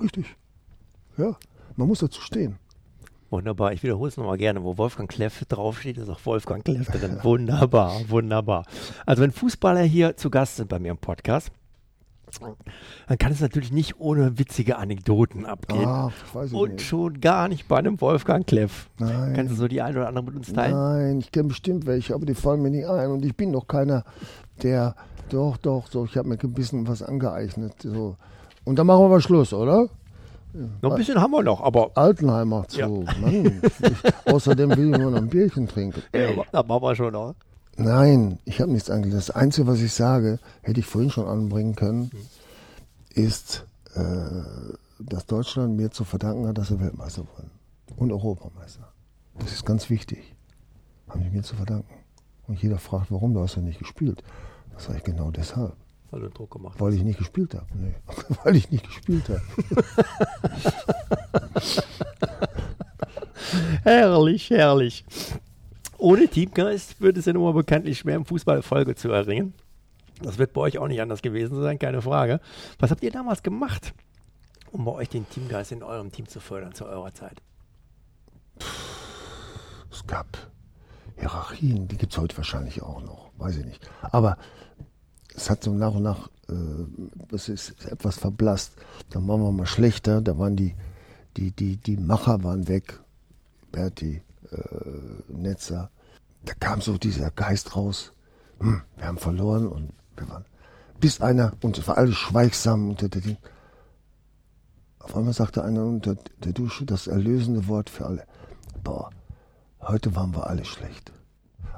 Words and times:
richtig. 0.00 0.36
Ja, 1.16 1.36
man 1.76 1.88
muss 1.88 2.00
dazu 2.00 2.20
stehen. 2.20 2.56
Wunderbar, 3.30 3.72
ich 3.72 3.82
wiederhole 3.84 4.08
es 4.08 4.16
nochmal 4.16 4.38
gerne, 4.38 4.64
wo 4.64 4.76
Wolfgang 4.76 5.08
Kleff 5.08 5.44
draufsteht, 5.48 5.98
ist 5.98 6.08
auch 6.08 6.18
Wolfgang 6.24 6.64
Kleff 6.64 6.88
drin. 6.88 7.18
Wunderbar, 7.22 7.92
wunderbar. 8.08 8.64
Also 9.06 9.22
wenn 9.22 9.30
Fußballer 9.30 9.82
hier 9.82 10.16
zu 10.16 10.30
Gast 10.30 10.56
sind 10.56 10.68
bei 10.68 10.80
mir 10.80 10.90
im 10.90 10.98
Podcast, 10.98 11.50
dann 13.08 13.18
kann 13.18 13.32
es 13.32 13.40
natürlich 13.40 13.72
nicht 13.72 13.98
ohne 13.98 14.38
witzige 14.38 14.78
Anekdoten 14.78 15.46
abgehen. 15.46 15.84
Ah, 15.86 16.12
weiß 16.32 16.50
ich 16.52 16.56
Und 16.56 16.72
nicht. 16.74 16.84
schon 16.84 17.20
gar 17.20 17.48
nicht 17.48 17.66
bei 17.68 17.78
einem 17.78 18.00
Wolfgang 18.00 18.46
Kleff. 18.46 18.88
Nein. 18.98 19.32
Kannst 19.34 19.52
du 19.52 19.56
so 19.56 19.68
die 19.68 19.82
eine 19.82 19.98
oder 19.98 20.08
andere 20.08 20.24
mit 20.26 20.36
uns 20.36 20.52
teilen? 20.52 20.74
Nein, 20.74 21.18
ich 21.20 21.32
kenne 21.32 21.48
bestimmt 21.48 21.86
welche, 21.86 22.14
aber 22.14 22.26
die 22.26 22.34
fallen 22.34 22.62
mir 22.62 22.70
nicht 22.70 22.86
ein. 22.88 23.10
Und 23.10 23.24
ich 23.24 23.36
bin 23.36 23.52
doch 23.52 23.66
keiner, 23.66 24.04
der. 24.62 24.94
Doch, 25.28 25.56
doch, 25.56 25.88
doch, 25.88 26.04
ich 26.06 26.16
habe 26.16 26.28
mir 26.28 26.38
ein 26.40 26.52
bisschen 26.54 26.88
was 26.88 27.02
angeeignet. 27.02 27.74
So. 27.82 28.16
Und 28.70 28.76
dann 28.76 28.86
machen 28.86 29.02
wir 29.02 29.08
mal 29.08 29.20
Schluss, 29.20 29.52
oder? 29.52 29.88
Noch 30.80 30.92
ein 30.92 30.96
bisschen 30.96 31.20
haben 31.20 31.32
wir 31.32 31.42
noch, 31.42 31.60
aber 31.60 31.90
Altenheimer 31.96 32.68
zu. 32.68 32.78
Ja. 32.78 32.86
Mann, 32.86 33.60
ich, 33.64 34.32
außerdem 34.32 34.70
will 34.76 34.92
ich 34.92 35.00
nur 35.00 35.10
noch 35.10 35.18
ein 35.18 35.28
Bierchen 35.28 35.66
trinken. 35.66 36.00
ja, 36.14 36.28
da 36.52 36.62
machen 36.62 36.80
wir 36.80 36.94
schon 36.94 37.12
noch. 37.12 37.34
Nein, 37.78 38.38
ich 38.44 38.60
habe 38.60 38.70
nichts 38.70 38.88
angelegt. 38.88 39.16
Das 39.16 39.30
Einzige, 39.30 39.66
was 39.66 39.80
ich 39.80 39.92
sage, 39.92 40.38
hätte 40.62 40.78
ich 40.78 40.86
vorhin 40.86 41.10
schon 41.10 41.26
anbringen 41.26 41.74
können, 41.74 42.12
ist, 43.12 43.64
äh, 43.96 44.04
dass 45.00 45.26
Deutschland 45.26 45.76
mir 45.76 45.90
zu 45.90 46.04
verdanken 46.04 46.46
hat, 46.46 46.56
dass 46.56 46.68
sie 46.68 46.78
Weltmeister 46.78 47.22
wurden. 47.22 47.50
Und 47.96 48.12
Europameister. 48.12 48.86
Das 49.40 49.50
ist 49.50 49.66
ganz 49.66 49.90
wichtig. 49.90 50.36
Haben 51.08 51.24
die 51.24 51.30
mir 51.30 51.42
zu 51.42 51.56
verdanken. 51.56 51.92
Und 52.46 52.62
jeder 52.62 52.78
fragt, 52.78 53.10
warum, 53.10 53.34
du 53.34 53.40
hast 53.40 53.56
ja 53.56 53.62
nicht 53.62 53.80
gespielt. 53.80 54.22
Das 54.72 54.84
sage 54.84 54.98
ich 54.98 55.04
genau 55.04 55.32
deshalb. 55.32 55.74
Weil 56.10 56.20
du 56.20 56.30
Druck 56.30 56.50
gemacht 56.50 56.80
Weil 56.80 56.94
ich 56.94 57.02
nicht 57.02 57.18
gespielt 57.18 57.54
habe. 57.54 57.66
Nee, 57.74 57.94
weil 58.44 58.56
ich 58.56 58.70
nicht 58.70 58.84
gespielt 58.84 59.28
habe. 59.28 59.42
Herrlich, 63.82 64.50
herrlich. 64.50 65.04
Ohne 65.98 66.28
Teamgeist 66.28 67.00
wird 67.00 67.16
es 67.16 67.26
ja 67.26 67.32
nun 67.32 67.44
mal 67.44 67.52
bekanntlich 67.52 67.98
schwer, 67.98 68.16
im 68.16 68.24
Fußball 68.24 68.56
Erfolge 68.56 68.94
zu 68.94 69.10
erringen. 69.10 69.54
Das 70.22 70.38
wird 70.38 70.52
bei 70.52 70.60
euch 70.60 70.78
auch 70.78 70.88
nicht 70.88 71.00
anders 71.00 71.22
gewesen 71.22 71.60
sein, 71.60 71.78
keine 71.78 72.02
Frage. 72.02 72.40
Was 72.78 72.90
habt 72.90 73.02
ihr 73.02 73.10
damals 73.10 73.42
gemacht, 73.42 73.94
um 74.70 74.84
bei 74.84 74.92
euch 74.92 75.08
den 75.08 75.28
Teamgeist 75.28 75.72
in 75.72 75.82
eurem 75.82 76.12
Team 76.12 76.28
zu 76.28 76.40
fördern 76.40 76.74
zu 76.74 76.86
eurer 76.86 77.12
Zeit? 77.12 77.42
Es 79.90 80.06
gab 80.06 80.26
Hierarchien, 81.16 81.88
die 81.88 81.96
gibt 81.96 82.12
es 82.12 82.18
heute 82.18 82.36
wahrscheinlich 82.36 82.82
auch 82.82 83.02
noch, 83.02 83.30
weiß 83.38 83.56
ich 83.58 83.66
nicht. 83.66 83.90
Aber 84.02 84.36
es 85.40 85.48
hat 85.48 85.64
so 85.64 85.72
nach 85.72 85.94
und 85.94 86.02
nach, 86.02 86.28
äh, 86.48 87.34
ist 87.34 87.86
etwas 87.86 88.18
verblasst. 88.18 88.72
Dann 89.10 89.26
waren 89.26 89.40
wir 89.40 89.52
mal 89.52 89.66
schlechter, 89.66 90.20
da 90.20 90.38
waren 90.38 90.54
die, 90.54 90.74
die, 91.36 91.50
die, 91.50 91.76
die 91.78 91.96
Macher 91.96 92.44
waren 92.44 92.68
weg, 92.68 93.00
Berti, 93.72 94.22
äh, 94.50 95.32
Netzer. 95.32 95.90
Da 96.44 96.52
kam 96.60 96.82
so 96.82 96.98
dieser 96.98 97.30
Geist 97.30 97.74
raus, 97.74 98.12
hm, 98.60 98.82
wir 98.96 99.06
haben 99.06 99.18
verloren 99.18 99.66
und 99.66 99.92
wir 100.16 100.28
waren, 100.28 100.44
bis 101.00 101.22
einer, 101.22 101.52
und 101.62 101.78
es 101.78 101.88
war 101.88 101.96
alles 101.96 102.16
schweigsam 102.16 102.90
unter 102.90 103.08
der 103.08 103.22
Ding. 103.22 103.38
Auf 104.98 105.16
einmal 105.16 105.32
sagte 105.32 105.64
einer 105.64 105.84
unter 105.84 106.16
der 106.44 106.52
Dusche 106.52 106.84
das 106.84 107.06
erlösende 107.06 107.66
Wort 107.66 107.88
für 107.88 108.04
alle. 108.04 108.26
Boah, 108.84 109.08
heute 109.80 110.14
waren 110.14 110.34
wir 110.34 110.46
alle 110.46 110.66
schlecht. 110.66 111.12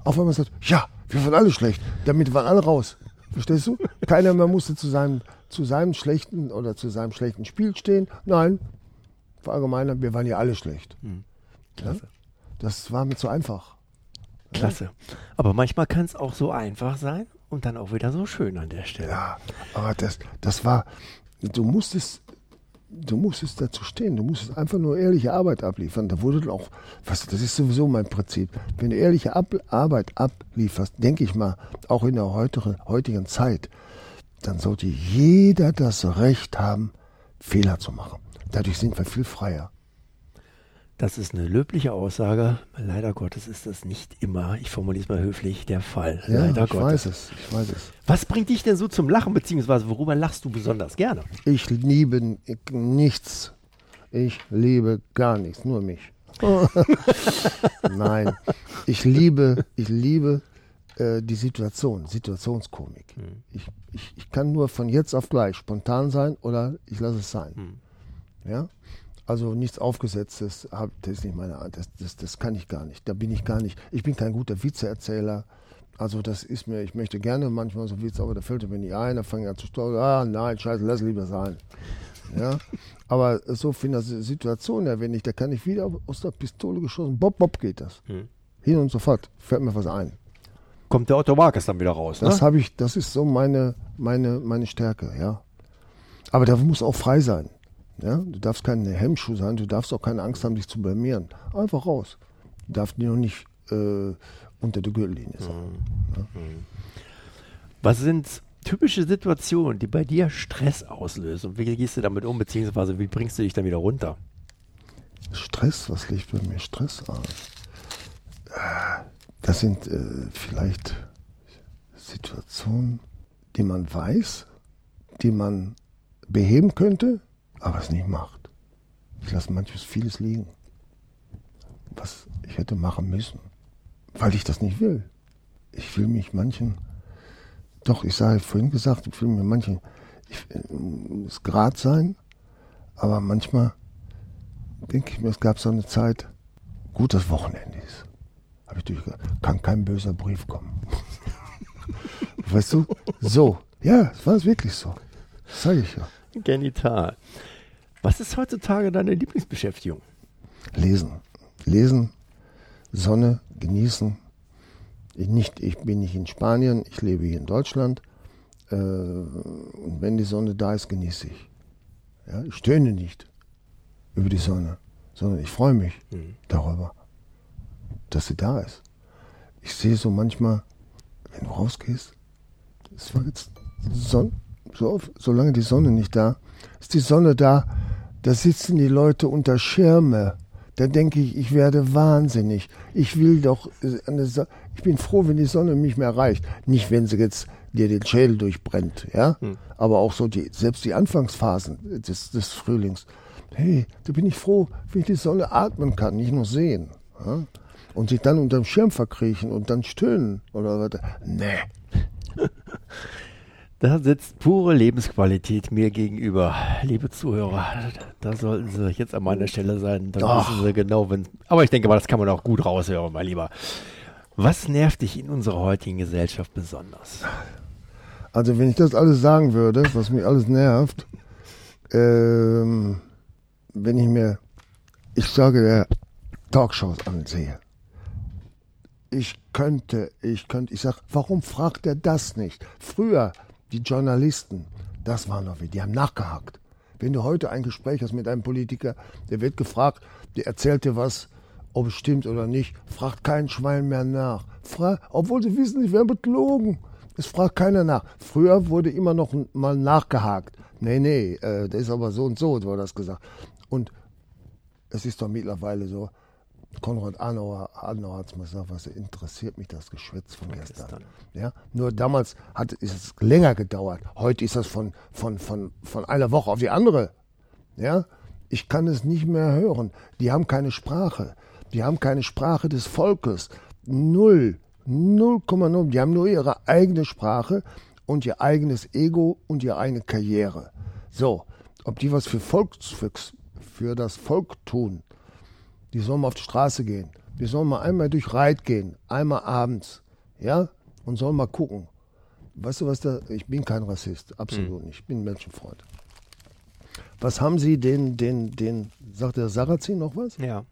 Auf 0.02 0.18
einmal 0.18 0.34
sagt, 0.34 0.50
ja, 0.62 0.88
wir 1.08 1.24
waren 1.24 1.34
alle 1.34 1.52
schlecht. 1.52 1.80
Damit 2.04 2.34
waren 2.34 2.46
alle 2.46 2.64
raus. 2.64 2.96
Verstehst 3.32 3.66
du? 3.66 3.78
Keiner 4.06 4.34
mehr 4.34 4.46
musste 4.46 4.74
zu 4.74 4.88
seinem, 4.88 5.22
zu 5.48 5.64
seinem 5.64 5.94
schlechten 5.94 6.50
oder 6.50 6.76
zu 6.76 6.88
seinem 6.88 7.12
schlechten 7.12 7.44
Spiel 7.44 7.76
stehen. 7.76 8.08
Nein, 8.24 8.58
verallgemeinern, 9.40 10.02
wir 10.02 10.14
waren 10.14 10.26
ja 10.26 10.38
alle 10.38 10.54
schlecht. 10.54 10.96
Klasse. 11.76 12.08
Das 12.58 12.92
war 12.92 13.04
mir 13.04 13.16
zu 13.16 13.28
einfach. 13.28 13.76
Klasse. 14.52 14.90
Aber 15.36 15.54
manchmal 15.54 15.86
kann 15.86 16.04
es 16.04 16.14
auch 16.14 16.34
so 16.34 16.50
einfach 16.50 16.96
sein 16.96 17.26
und 17.48 17.64
dann 17.64 17.76
auch 17.76 17.92
wieder 17.92 18.12
so 18.12 18.26
schön 18.26 18.58
an 18.58 18.68
der 18.68 18.84
Stelle. 18.84 19.10
Ja, 19.10 19.38
aber 19.74 19.94
das, 19.94 20.18
das 20.40 20.64
war, 20.64 20.84
du 21.40 21.64
musstest, 21.64 22.22
du 22.92 23.16
musstest 23.16 23.60
dazu 23.60 23.84
stehen, 23.84 24.16
du 24.16 24.22
musstest 24.22 24.56
einfach 24.56 24.78
nur 24.78 24.98
ehrliche 24.98 25.32
Arbeit 25.32 25.64
abliefern. 25.64 26.08
Da 26.08 26.20
wurde 26.20 26.52
auch, 26.52 26.68
was, 27.04 27.26
das 27.26 27.40
ist 27.40 27.56
sowieso 27.56 27.88
mein 27.88 28.06
Prinzip. 28.06 28.50
Wenn 28.78 28.90
du 28.90 28.96
ehrliche 28.96 29.34
Ab 29.34 29.54
Arbeit 29.68 30.12
ablieferst, 30.14 30.94
denke 30.98 31.24
ich 31.24 31.34
mal, 31.34 31.56
auch 31.88 32.04
in 32.04 32.14
der 32.14 32.32
heutigen, 32.32 32.76
heutigen 32.86 33.26
Zeit, 33.26 33.68
dann 34.42 34.58
sollte 34.58 34.86
jeder 34.86 35.72
das 35.72 36.04
Recht 36.18 36.58
haben, 36.58 36.92
Fehler 37.40 37.78
zu 37.78 37.92
machen. 37.92 38.20
Dadurch 38.50 38.78
sind 38.78 38.96
wir 38.98 39.04
viel 39.04 39.24
freier. 39.24 39.70
Das 41.02 41.18
ist 41.18 41.34
eine 41.34 41.48
löbliche 41.48 41.92
Aussage. 41.92 42.60
Leider 42.76 43.12
Gottes 43.12 43.48
ist 43.48 43.66
das 43.66 43.84
nicht 43.84 44.22
immer, 44.22 44.56
ich 44.60 44.70
formuliere 44.70 45.02
es 45.02 45.08
mal 45.08 45.18
höflich, 45.18 45.66
der 45.66 45.80
Fall. 45.80 46.22
Ja, 46.28 46.46
Leider 46.46 46.62
ich 46.62 46.70
Gottes. 46.70 46.86
weiß 46.86 47.06
es, 47.06 47.32
ich 47.32 47.52
weiß 47.52 47.68
es. 47.70 47.92
Was 48.06 48.24
bringt 48.24 48.50
dich 48.50 48.62
denn 48.62 48.76
so 48.76 48.86
zum 48.86 49.08
Lachen, 49.08 49.34
beziehungsweise 49.34 49.88
worüber 49.88 50.14
lachst 50.14 50.44
du 50.44 50.50
besonders 50.50 50.94
gerne? 50.94 51.24
Ich 51.44 51.68
liebe 51.70 52.38
nichts. 52.70 53.52
Ich 54.12 54.38
liebe 54.50 55.00
gar 55.12 55.38
nichts, 55.38 55.64
nur 55.64 55.82
mich. 55.82 56.12
Nein, 57.90 58.36
ich 58.86 59.04
liebe, 59.04 59.64
ich 59.74 59.88
liebe 59.88 60.40
äh, 60.98 61.20
die 61.20 61.34
Situation, 61.34 62.06
Situationskomik. 62.06 63.06
Ich, 63.50 63.66
ich, 63.90 64.12
ich 64.14 64.30
kann 64.30 64.52
nur 64.52 64.68
von 64.68 64.88
jetzt 64.88 65.14
auf 65.14 65.28
gleich 65.28 65.56
spontan 65.56 66.12
sein 66.12 66.36
oder 66.42 66.76
ich 66.86 67.00
lasse 67.00 67.18
es 67.18 67.28
sein. 67.32 67.80
Ja? 68.44 68.68
Also 69.26 69.54
nichts 69.54 69.78
Aufgesetztes, 69.78 70.68
das 70.70 71.12
ist 71.12 71.24
nicht 71.24 71.36
meine 71.36 71.56
Art, 71.58 71.76
das, 71.76 71.88
das, 71.98 72.16
das 72.16 72.38
kann 72.38 72.54
ich 72.54 72.66
gar 72.66 72.84
nicht. 72.84 73.08
Da 73.08 73.14
bin 73.14 73.30
ich 73.30 73.44
gar 73.44 73.62
nicht. 73.62 73.78
Ich 73.92 74.02
bin 74.02 74.16
kein 74.16 74.32
guter 74.32 74.62
Witzeerzähler. 74.62 75.44
Also 75.98 76.22
das 76.22 76.42
ist 76.42 76.66
mir, 76.66 76.82
ich 76.82 76.94
möchte 76.94 77.20
gerne 77.20 77.48
manchmal 77.50 77.86
so 77.86 78.02
Witze, 78.02 78.22
aber 78.22 78.34
da 78.34 78.40
fällt 78.40 78.68
mir 78.68 78.78
nicht 78.78 78.94
ein, 78.94 79.16
da 79.16 79.22
fange 79.22 79.44
ich 79.44 79.48
an 79.50 79.56
zu 79.56 79.66
stolpern. 79.66 80.02
Ah, 80.02 80.24
nein, 80.24 80.58
scheiße, 80.58 80.84
lass 80.84 81.00
lieber 81.00 81.26
sein. 81.26 81.56
Ja? 82.36 82.58
Aber 83.08 83.40
so 83.46 83.72
von 83.72 83.92
der 83.92 84.00
Situation 84.00 84.86
her, 84.86 84.98
wenn 85.00 85.14
ich, 85.14 85.22
da 85.22 85.32
kann 85.32 85.52
ich 85.52 85.66
wieder 85.66 85.90
aus 86.06 86.20
der 86.20 86.30
Pistole 86.30 86.80
geschossen, 86.80 87.18
bob, 87.18 87.38
bob 87.38 87.60
geht 87.60 87.80
das. 87.80 88.02
Hin 88.62 88.78
und 88.78 88.90
sofort, 88.90 89.30
fällt 89.38 89.62
mir 89.62 89.74
was 89.74 89.86
ein. 89.86 90.12
Kommt 90.88 91.08
der 91.08 91.16
Otto 91.16 91.34
Markes 91.36 91.66
dann 91.66 91.78
wieder 91.78 91.92
raus, 91.92 92.20
ne? 92.20 92.28
Das 92.28 92.42
habe 92.42 92.58
ich, 92.58 92.74
das 92.76 92.96
ist 92.96 93.12
so 93.12 93.24
meine, 93.24 93.74
meine, 93.96 94.40
meine 94.40 94.66
Stärke, 94.66 95.12
ja. 95.18 95.42
Aber 96.32 96.46
da 96.46 96.56
muss 96.56 96.82
auch 96.82 96.94
frei 96.94 97.20
sein. 97.20 97.48
Ja? 97.98 98.16
Du 98.16 98.38
darfst 98.38 98.64
keine 98.64 98.92
Hemmschuh 98.92 99.36
sein, 99.36 99.56
du 99.56 99.66
darfst 99.66 99.92
auch 99.92 100.02
keine 100.02 100.22
Angst 100.22 100.44
haben, 100.44 100.54
dich 100.54 100.68
zu 100.68 100.80
blamieren. 100.80 101.28
Einfach 101.54 101.86
raus. 101.86 102.18
Du 102.66 102.74
darfst 102.74 102.98
nur 102.98 103.16
nicht 103.16 103.44
äh, 103.70 104.14
unter 104.60 104.80
der 104.80 104.92
Gürtellinie 104.92 105.38
sein. 105.38 106.66
Was 107.82 107.98
sind 107.98 108.42
typische 108.64 109.06
Situationen, 109.06 109.78
die 109.78 109.86
bei 109.86 110.04
dir 110.04 110.30
Stress 110.30 110.84
auslösen? 110.84 111.50
Und 111.50 111.58
wie 111.58 111.76
gehst 111.76 111.96
du 111.96 112.00
damit 112.00 112.24
um, 112.24 112.38
beziehungsweise 112.38 112.98
wie 112.98 113.08
bringst 113.08 113.38
du 113.38 113.42
dich 113.42 113.52
dann 113.52 113.64
wieder 113.64 113.78
runter? 113.78 114.16
Stress, 115.32 115.90
was 115.90 116.08
liegt 116.10 116.32
bei 116.32 116.40
mir 116.46 116.58
Stress 116.58 117.08
an? 117.08 117.20
Das 119.40 119.60
sind 119.60 119.86
äh, 119.88 120.28
vielleicht 120.32 120.94
Situationen, 121.96 123.00
die 123.56 123.62
man 123.62 123.92
weiß, 123.92 124.46
die 125.22 125.30
man 125.30 125.74
beheben 126.28 126.74
könnte, 126.74 127.20
aber 127.62 127.78
es 127.78 127.90
nicht 127.90 128.08
macht. 128.08 128.50
Ich 129.22 129.30
lasse 129.30 129.52
manches 129.52 129.82
vieles 129.82 130.20
liegen, 130.20 130.48
was 131.94 132.26
ich 132.46 132.58
hätte 132.58 132.74
machen 132.74 133.08
müssen, 133.08 133.38
weil 134.14 134.34
ich 134.34 134.44
das 134.44 134.60
nicht 134.60 134.80
will. 134.80 135.08
Ich 135.70 135.96
will 135.96 136.08
mich 136.08 136.32
manchen, 136.34 136.76
doch, 137.84 138.04
ich 138.04 138.14
sage 138.14 138.40
vorhin 138.40 138.70
gesagt, 138.70 139.06
ich 139.06 139.22
will 139.22 139.28
mir 139.28 139.44
manchen, 139.44 139.80
ich, 140.28 140.44
äh, 140.50 140.60
muss 140.72 141.42
grad 141.42 141.78
sein, 141.78 142.16
aber 142.96 143.20
manchmal 143.20 143.72
denke 144.80 145.12
ich 145.12 145.20
mir, 145.20 145.28
es 145.28 145.40
gab 145.40 145.58
so 145.58 145.70
eine 145.70 145.86
Zeit, 145.86 146.28
gut, 146.92 147.14
das 147.14 147.30
Wochenende 147.30 147.78
ist. 147.78 148.04
Habe 148.66 148.78
ich 148.78 148.84
durchgehört, 148.84 149.20
kann 149.40 149.62
kein 149.62 149.84
böser 149.84 150.12
Brief 150.12 150.46
kommen. 150.46 150.80
weißt 152.46 152.72
du? 152.72 152.86
So. 153.20 153.58
Ja, 153.82 154.12
es 154.12 154.26
war 154.26 154.42
wirklich 154.44 154.74
so. 154.74 154.94
Das 155.46 155.62
sage 155.62 155.80
ich 155.80 155.96
ja. 155.96 156.08
Genital. 156.40 157.16
Was 158.02 158.18
ist 158.18 158.36
heutzutage 158.36 158.90
deine 158.90 159.14
Lieblingsbeschäftigung? 159.14 160.02
Lesen. 160.74 161.12
Lesen, 161.64 162.10
Sonne, 162.92 163.40
genießen. 163.60 164.18
Ich, 165.14 165.28
nicht, 165.28 165.60
ich 165.60 165.78
bin 165.78 166.00
nicht 166.00 166.16
in 166.16 166.26
Spanien, 166.26 166.84
ich 166.90 167.00
lebe 167.00 167.24
hier 167.24 167.38
in 167.38 167.46
Deutschland. 167.46 168.02
Äh, 168.70 168.74
und 168.74 169.98
wenn 170.00 170.16
die 170.16 170.24
Sonne 170.24 170.56
da 170.56 170.74
ist, 170.74 170.88
genieße 170.88 171.28
ich. 171.28 171.50
Ja, 172.26 172.42
ich 172.42 172.54
stöhne 172.54 172.92
nicht 172.92 173.26
über 174.14 174.28
die 174.28 174.38
Sonne, 174.38 174.78
sondern 175.14 175.40
ich 175.40 175.50
freue 175.50 175.74
mich 175.74 175.94
darüber, 176.48 176.94
dass 178.10 178.26
sie 178.26 178.36
da 178.36 178.60
ist. 178.60 178.82
Ich 179.60 179.74
sehe 179.74 179.96
so 179.96 180.10
manchmal, 180.10 180.62
wenn 181.32 181.44
du 181.44 181.50
rausgehst, 181.50 182.14
es 182.96 183.14
war 183.14 183.24
jetzt 183.24 183.50
Sonne, 183.92 184.32
so, 184.74 185.00
solange 185.18 185.52
die 185.52 185.62
Sonne 185.62 185.90
nicht 185.90 186.14
da, 186.16 186.36
ist 186.80 186.94
die 186.94 187.00
Sonne 187.00 187.34
da, 187.34 187.66
da 188.22 188.34
sitzen 188.34 188.76
die 188.76 188.88
Leute 188.88 189.28
unter 189.28 189.58
Schirme. 189.58 190.36
Da 190.76 190.86
denke 190.86 191.20
ich, 191.20 191.36
ich 191.36 191.52
werde 191.52 191.94
wahnsinnig. 191.94 192.68
Ich 192.94 193.18
will 193.18 193.40
doch, 193.40 193.68
äh, 193.82 194.46
ich 194.74 194.82
bin 194.82 194.96
froh, 194.96 195.26
wenn 195.26 195.36
die 195.36 195.44
Sonne 195.44 195.74
mich 195.74 195.96
mehr 195.96 196.08
erreicht. 196.08 196.44
Nicht, 196.64 196.90
wenn 196.90 197.06
sie 197.06 197.18
jetzt 197.18 197.46
dir 197.72 197.88
den 197.88 198.04
Schädel 198.04 198.38
durchbrennt, 198.38 199.08
ja. 199.12 199.36
Aber 199.76 199.98
auch 199.98 200.12
so 200.12 200.28
die, 200.28 200.50
selbst 200.52 200.84
die 200.84 200.94
Anfangsphasen 200.94 202.02
des, 202.02 202.30
des 202.30 202.52
Frühlings. 202.52 203.06
Hey, 203.54 203.86
da 204.04 204.12
bin 204.12 204.26
ich 204.26 204.36
froh, 204.36 204.68
wenn 204.90 205.00
ich 205.00 205.06
die 205.06 205.14
Sonne 205.14 205.52
atmen 205.52 205.96
kann, 205.96 206.16
nicht 206.16 206.32
nur 206.32 206.44
sehen. 206.44 206.88
Ja? 207.24 207.44
Und 207.94 208.08
sich 208.08 208.20
dann 208.20 208.38
unterm 208.38 208.64
Schirm 208.64 208.90
verkriechen 208.90 209.50
und 209.50 209.68
dann 209.68 209.82
stöhnen 209.82 210.40
oder 210.52 210.80
was. 210.80 211.00
Nee. 211.26 211.58
Da 213.82 213.98
sitzt 213.98 214.38
pure 214.38 214.74
Lebensqualität 214.74 215.72
mir 215.72 215.90
gegenüber. 215.90 216.54
Liebe 216.84 217.10
Zuhörer, 217.10 217.66
da 218.20 218.36
sollten 218.36 218.70
Sie 218.70 218.88
jetzt 218.92 219.12
an 219.12 219.24
meiner 219.24 219.48
Stelle 219.48 219.80
sein. 219.80 220.12
Dann 220.12 220.22
Ach. 220.22 220.48
wissen 220.48 220.64
Sie 220.64 220.72
genau, 220.72 221.10
wenn. 221.10 221.26
Aber 221.48 221.64
ich 221.64 221.70
denke 221.70 221.88
mal, 221.88 221.96
das 221.96 222.06
kann 222.06 222.20
man 222.20 222.28
auch 222.28 222.44
gut 222.44 222.64
raushören, 222.64 223.12
mein 223.12 223.26
Lieber. 223.26 223.50
Was 224.36 224.68
nervt 224.68 225.02
dich 225.02 225.18
in 225.18 225.28
unserer 225.28 225.58
heutigen 225.58 225.98
Gesellschaft 225.98 226.54
besonders? 226.54 227.24
Also 228.30 228.56
wenn 228.56 228.70
ich 228.70 228.76
das 228.76 228.94
alles 228.94 229.20
sagen 229.20 229.52
würde, 229.52 229.82
was 229.94 230.10
mich 230.10 230.24
alles 230.24 230.46
nervt, 230.46 231.08
ähm, 231.92 233.00
wenn 233.74 233.98
ich 233.98 234.06
mir, 234.06 234.38
ich 235.16 235.26
sage, 235.26 235.60
der 235.60 235.88
Talkshows 236.52 237.04
ansehe. 237.04 237.58
Ich 239.10 239.34
könnte, 239.52 240.12
ich 240.22 240.46
könnte, 240.46 240.72
ich 240.72 240.82
sag, 240.82 241.00
warum 241.10 241.42
fragt 241.42 241.84
er 241.84 241.96
das 241.96 242.36
nicht? 242.36 242.64
Früher, 242.78 243.32
die 243.72 243.78
Journalisten, 243.78 244.66
das 245.02 245.28
waren 245.28 245.46
noch 245.46 245.60
wie, 245.60 245.68
die 245.68 245.82
haben 245.82 245.92
nachgehakt. 245.92 246.60
Wenn 246.98 247.12
du 247.12 247.24
heute 247.24 247.50
ein 247.50 247.62
Gespräch 247.62 248.02
hast 248.02 248.12
mit 248.12 248.28
einem 248.28 248.42
Politiker, 248.42 248.94
der 249.30 249.40
wird 249.40 249.56
gefragt, 249.56 250.02
der 250.36 250.46
erzählt 250.46 250.84
dir 250.84 250.94
was, 250.94 251.28
ob 251.72 251.86
es 251.88 251.94
stimmt 251.94 252.26
oder 252.26 252.46
nicht, 252.46 252.76
fragt 252.86 253.24
kein 253.24 253.48
Schwein 253.48 253.88
mehr 253.88 254.04
nach. 254.04 254.44
Fra 254.62 254.98
obwohl 255.10 255.42
sie 255.42 255.56
wissen, 255.56 255.82
sie 255.82 255.92
werden 255.92 256.06
betrogen. 256.06 256.78
Es 257.16 257.26
fragt 257.26 257.56
keiner 257.56 257.82
nach. 257.82 258.04
Früher 258.18 258.68
wurde 258.68 258.90
immer 258.90 259.14
noch 259.14 259.34
mal 259.52 259.76
nachgehakt. 259.76 260.56
Nee, 260.80 261.00
nee, 261.00 261.34
äh, 261.34 261.68
das 261.68 261.82
ist 261.82 261.90
aber 261.90 262.10
so 262.12 262.24
und 262.24 262.38
so, 262.38 262.62
wurde 262.62 262.82
das 262.82 262.94
gesagt. 262.94 263.22
Und 263.68 263.90
es 264.90 265.06
ist 265.06 265.22
doch 265.22 265.28
mittlerweile 265.28 265.86
so, 265.86 266.10
Konrad 266.80 267.20
Adenauer, 267.20 267.70
Adenauer 267.74 268.18
hat 268.18 268.26
es 268.26 268.36
mal 268.36 268.44
gesagt, 268.44 268.70
was 268.70 268.86
interessiert 268.86 269.58
mich 269.58 269.68
das 269.68 269.90
Geschwätz 269.90 270.34
von 270.34 270.50
gestern. 270.50 270.86
gestern. 270.88 271.04
Ja? 271.34 271.52
Nur 271.72 271.92
damals 271.92 272.34
hat 272.54 272.72
ist 272.72 272.94
es 272.94 273.14
länger 273.20 273.54
gedauert. 273.54 274.00
Heute 274.16 274.44
ist 274.44 274.56
das 274.56 274.66
von, 274.66 274.92
von, 275.12 275.38
von, 275.38 275.72
von 275.82 276.04
einer 276.04 276.30
Woche 276.30 276.50
auf 276.50 276.58
die 276.58 276.70
andere. 276.70 277.10
Ja? 277.76 278.06
Ich 278.48 278.68
kann 278.68 278.86
es 278.86 279.04
nicht 279.04 279.26
mehr 279.26 279.52
hören. 279.52 279.92
Die 280.20 280.32
haben 280.32 280.46
keine 280.46 280.70
Sprache. 280.70 281.36
Die 281.72 281.84
haben 281.84 282.00
keine 282.00 282.22
Sprache 282.22 282.68
des 282.68 282.86
Volkes. 282.86 283.48
Null. 283.84 284.58
0,0. 284.86 285.90
Die 285.90 286.00
haben 286.00 286.12
nur 286.12 286.26
ihre 286.26 286.66
eigene 286.66 287.04
Sprache 287.04 287.62
und 288.06 288.26
ihr 288.26 288.40
eigenes 288.40 288.92
Ego 288.94 289.38
und 289.46 289.62
ihre 289.62 289.78
eigene 289.78 290.02
Karriere. 290.02 290.70
So, 291.10 291.44
ob 291.84 291.98
die 291.98 292.12
was 292.12 292.26
für, 292.26 292.40
Volks, 292.40 292.88
für, 292.88 293.10
für 293.60 293.94
das 293.94 294.16
Volk 294.16 294.64
tun, 294.66 295.02
die 295.92 296.00
sollen 296.00 296.20
mal 296.20 296.28
auf 296.28 296.34
die 296.34 296.42
Straße 296.42 296.84
gehen. 296.84 297.10
Die 297.38 297.46
sollen 297.46 297.68
mal 297.68 297.80
einmal 297.80 298.10
durch 298.10 298.32
Reit 298.32 298.64
gehen, 298.64 298.96
einmal 299.08 299.42
abends, 299.42 300.02
ja, 300.38 300.68
und 301.04 301.16
sollen 301.16 301.36
mal 301.36 301.46
gucken. 301.46 301.88
Weißt 302.54 302.82
du, 302.82 302.86
was 302.86 303.00
da, 303.00 303.20
ich 303.28 303.46
bin 303.46 303.64
kein 303.64 303.82
Rassist, 303.82 304.38
absolut 304.38 304.84
nicht, 304.84 305.00
ich 305.00 305.04
bin 305.04 305.20
ein 305.20 305.24
Menschenfreund. 305.24 305.82
Was 307.20 307.40
haben 307.40 307.58
Sie 307.58 307.78
den, 307.78 308.16
den, 308.16 308.50
den, 308.50 308.90
sagt 309.12 309.36
der 309.36 309.48
Sarrazin 309.48 309.98
noch 309.98 310.16
was? 310.16 310.36
Ja. 310.38 310.64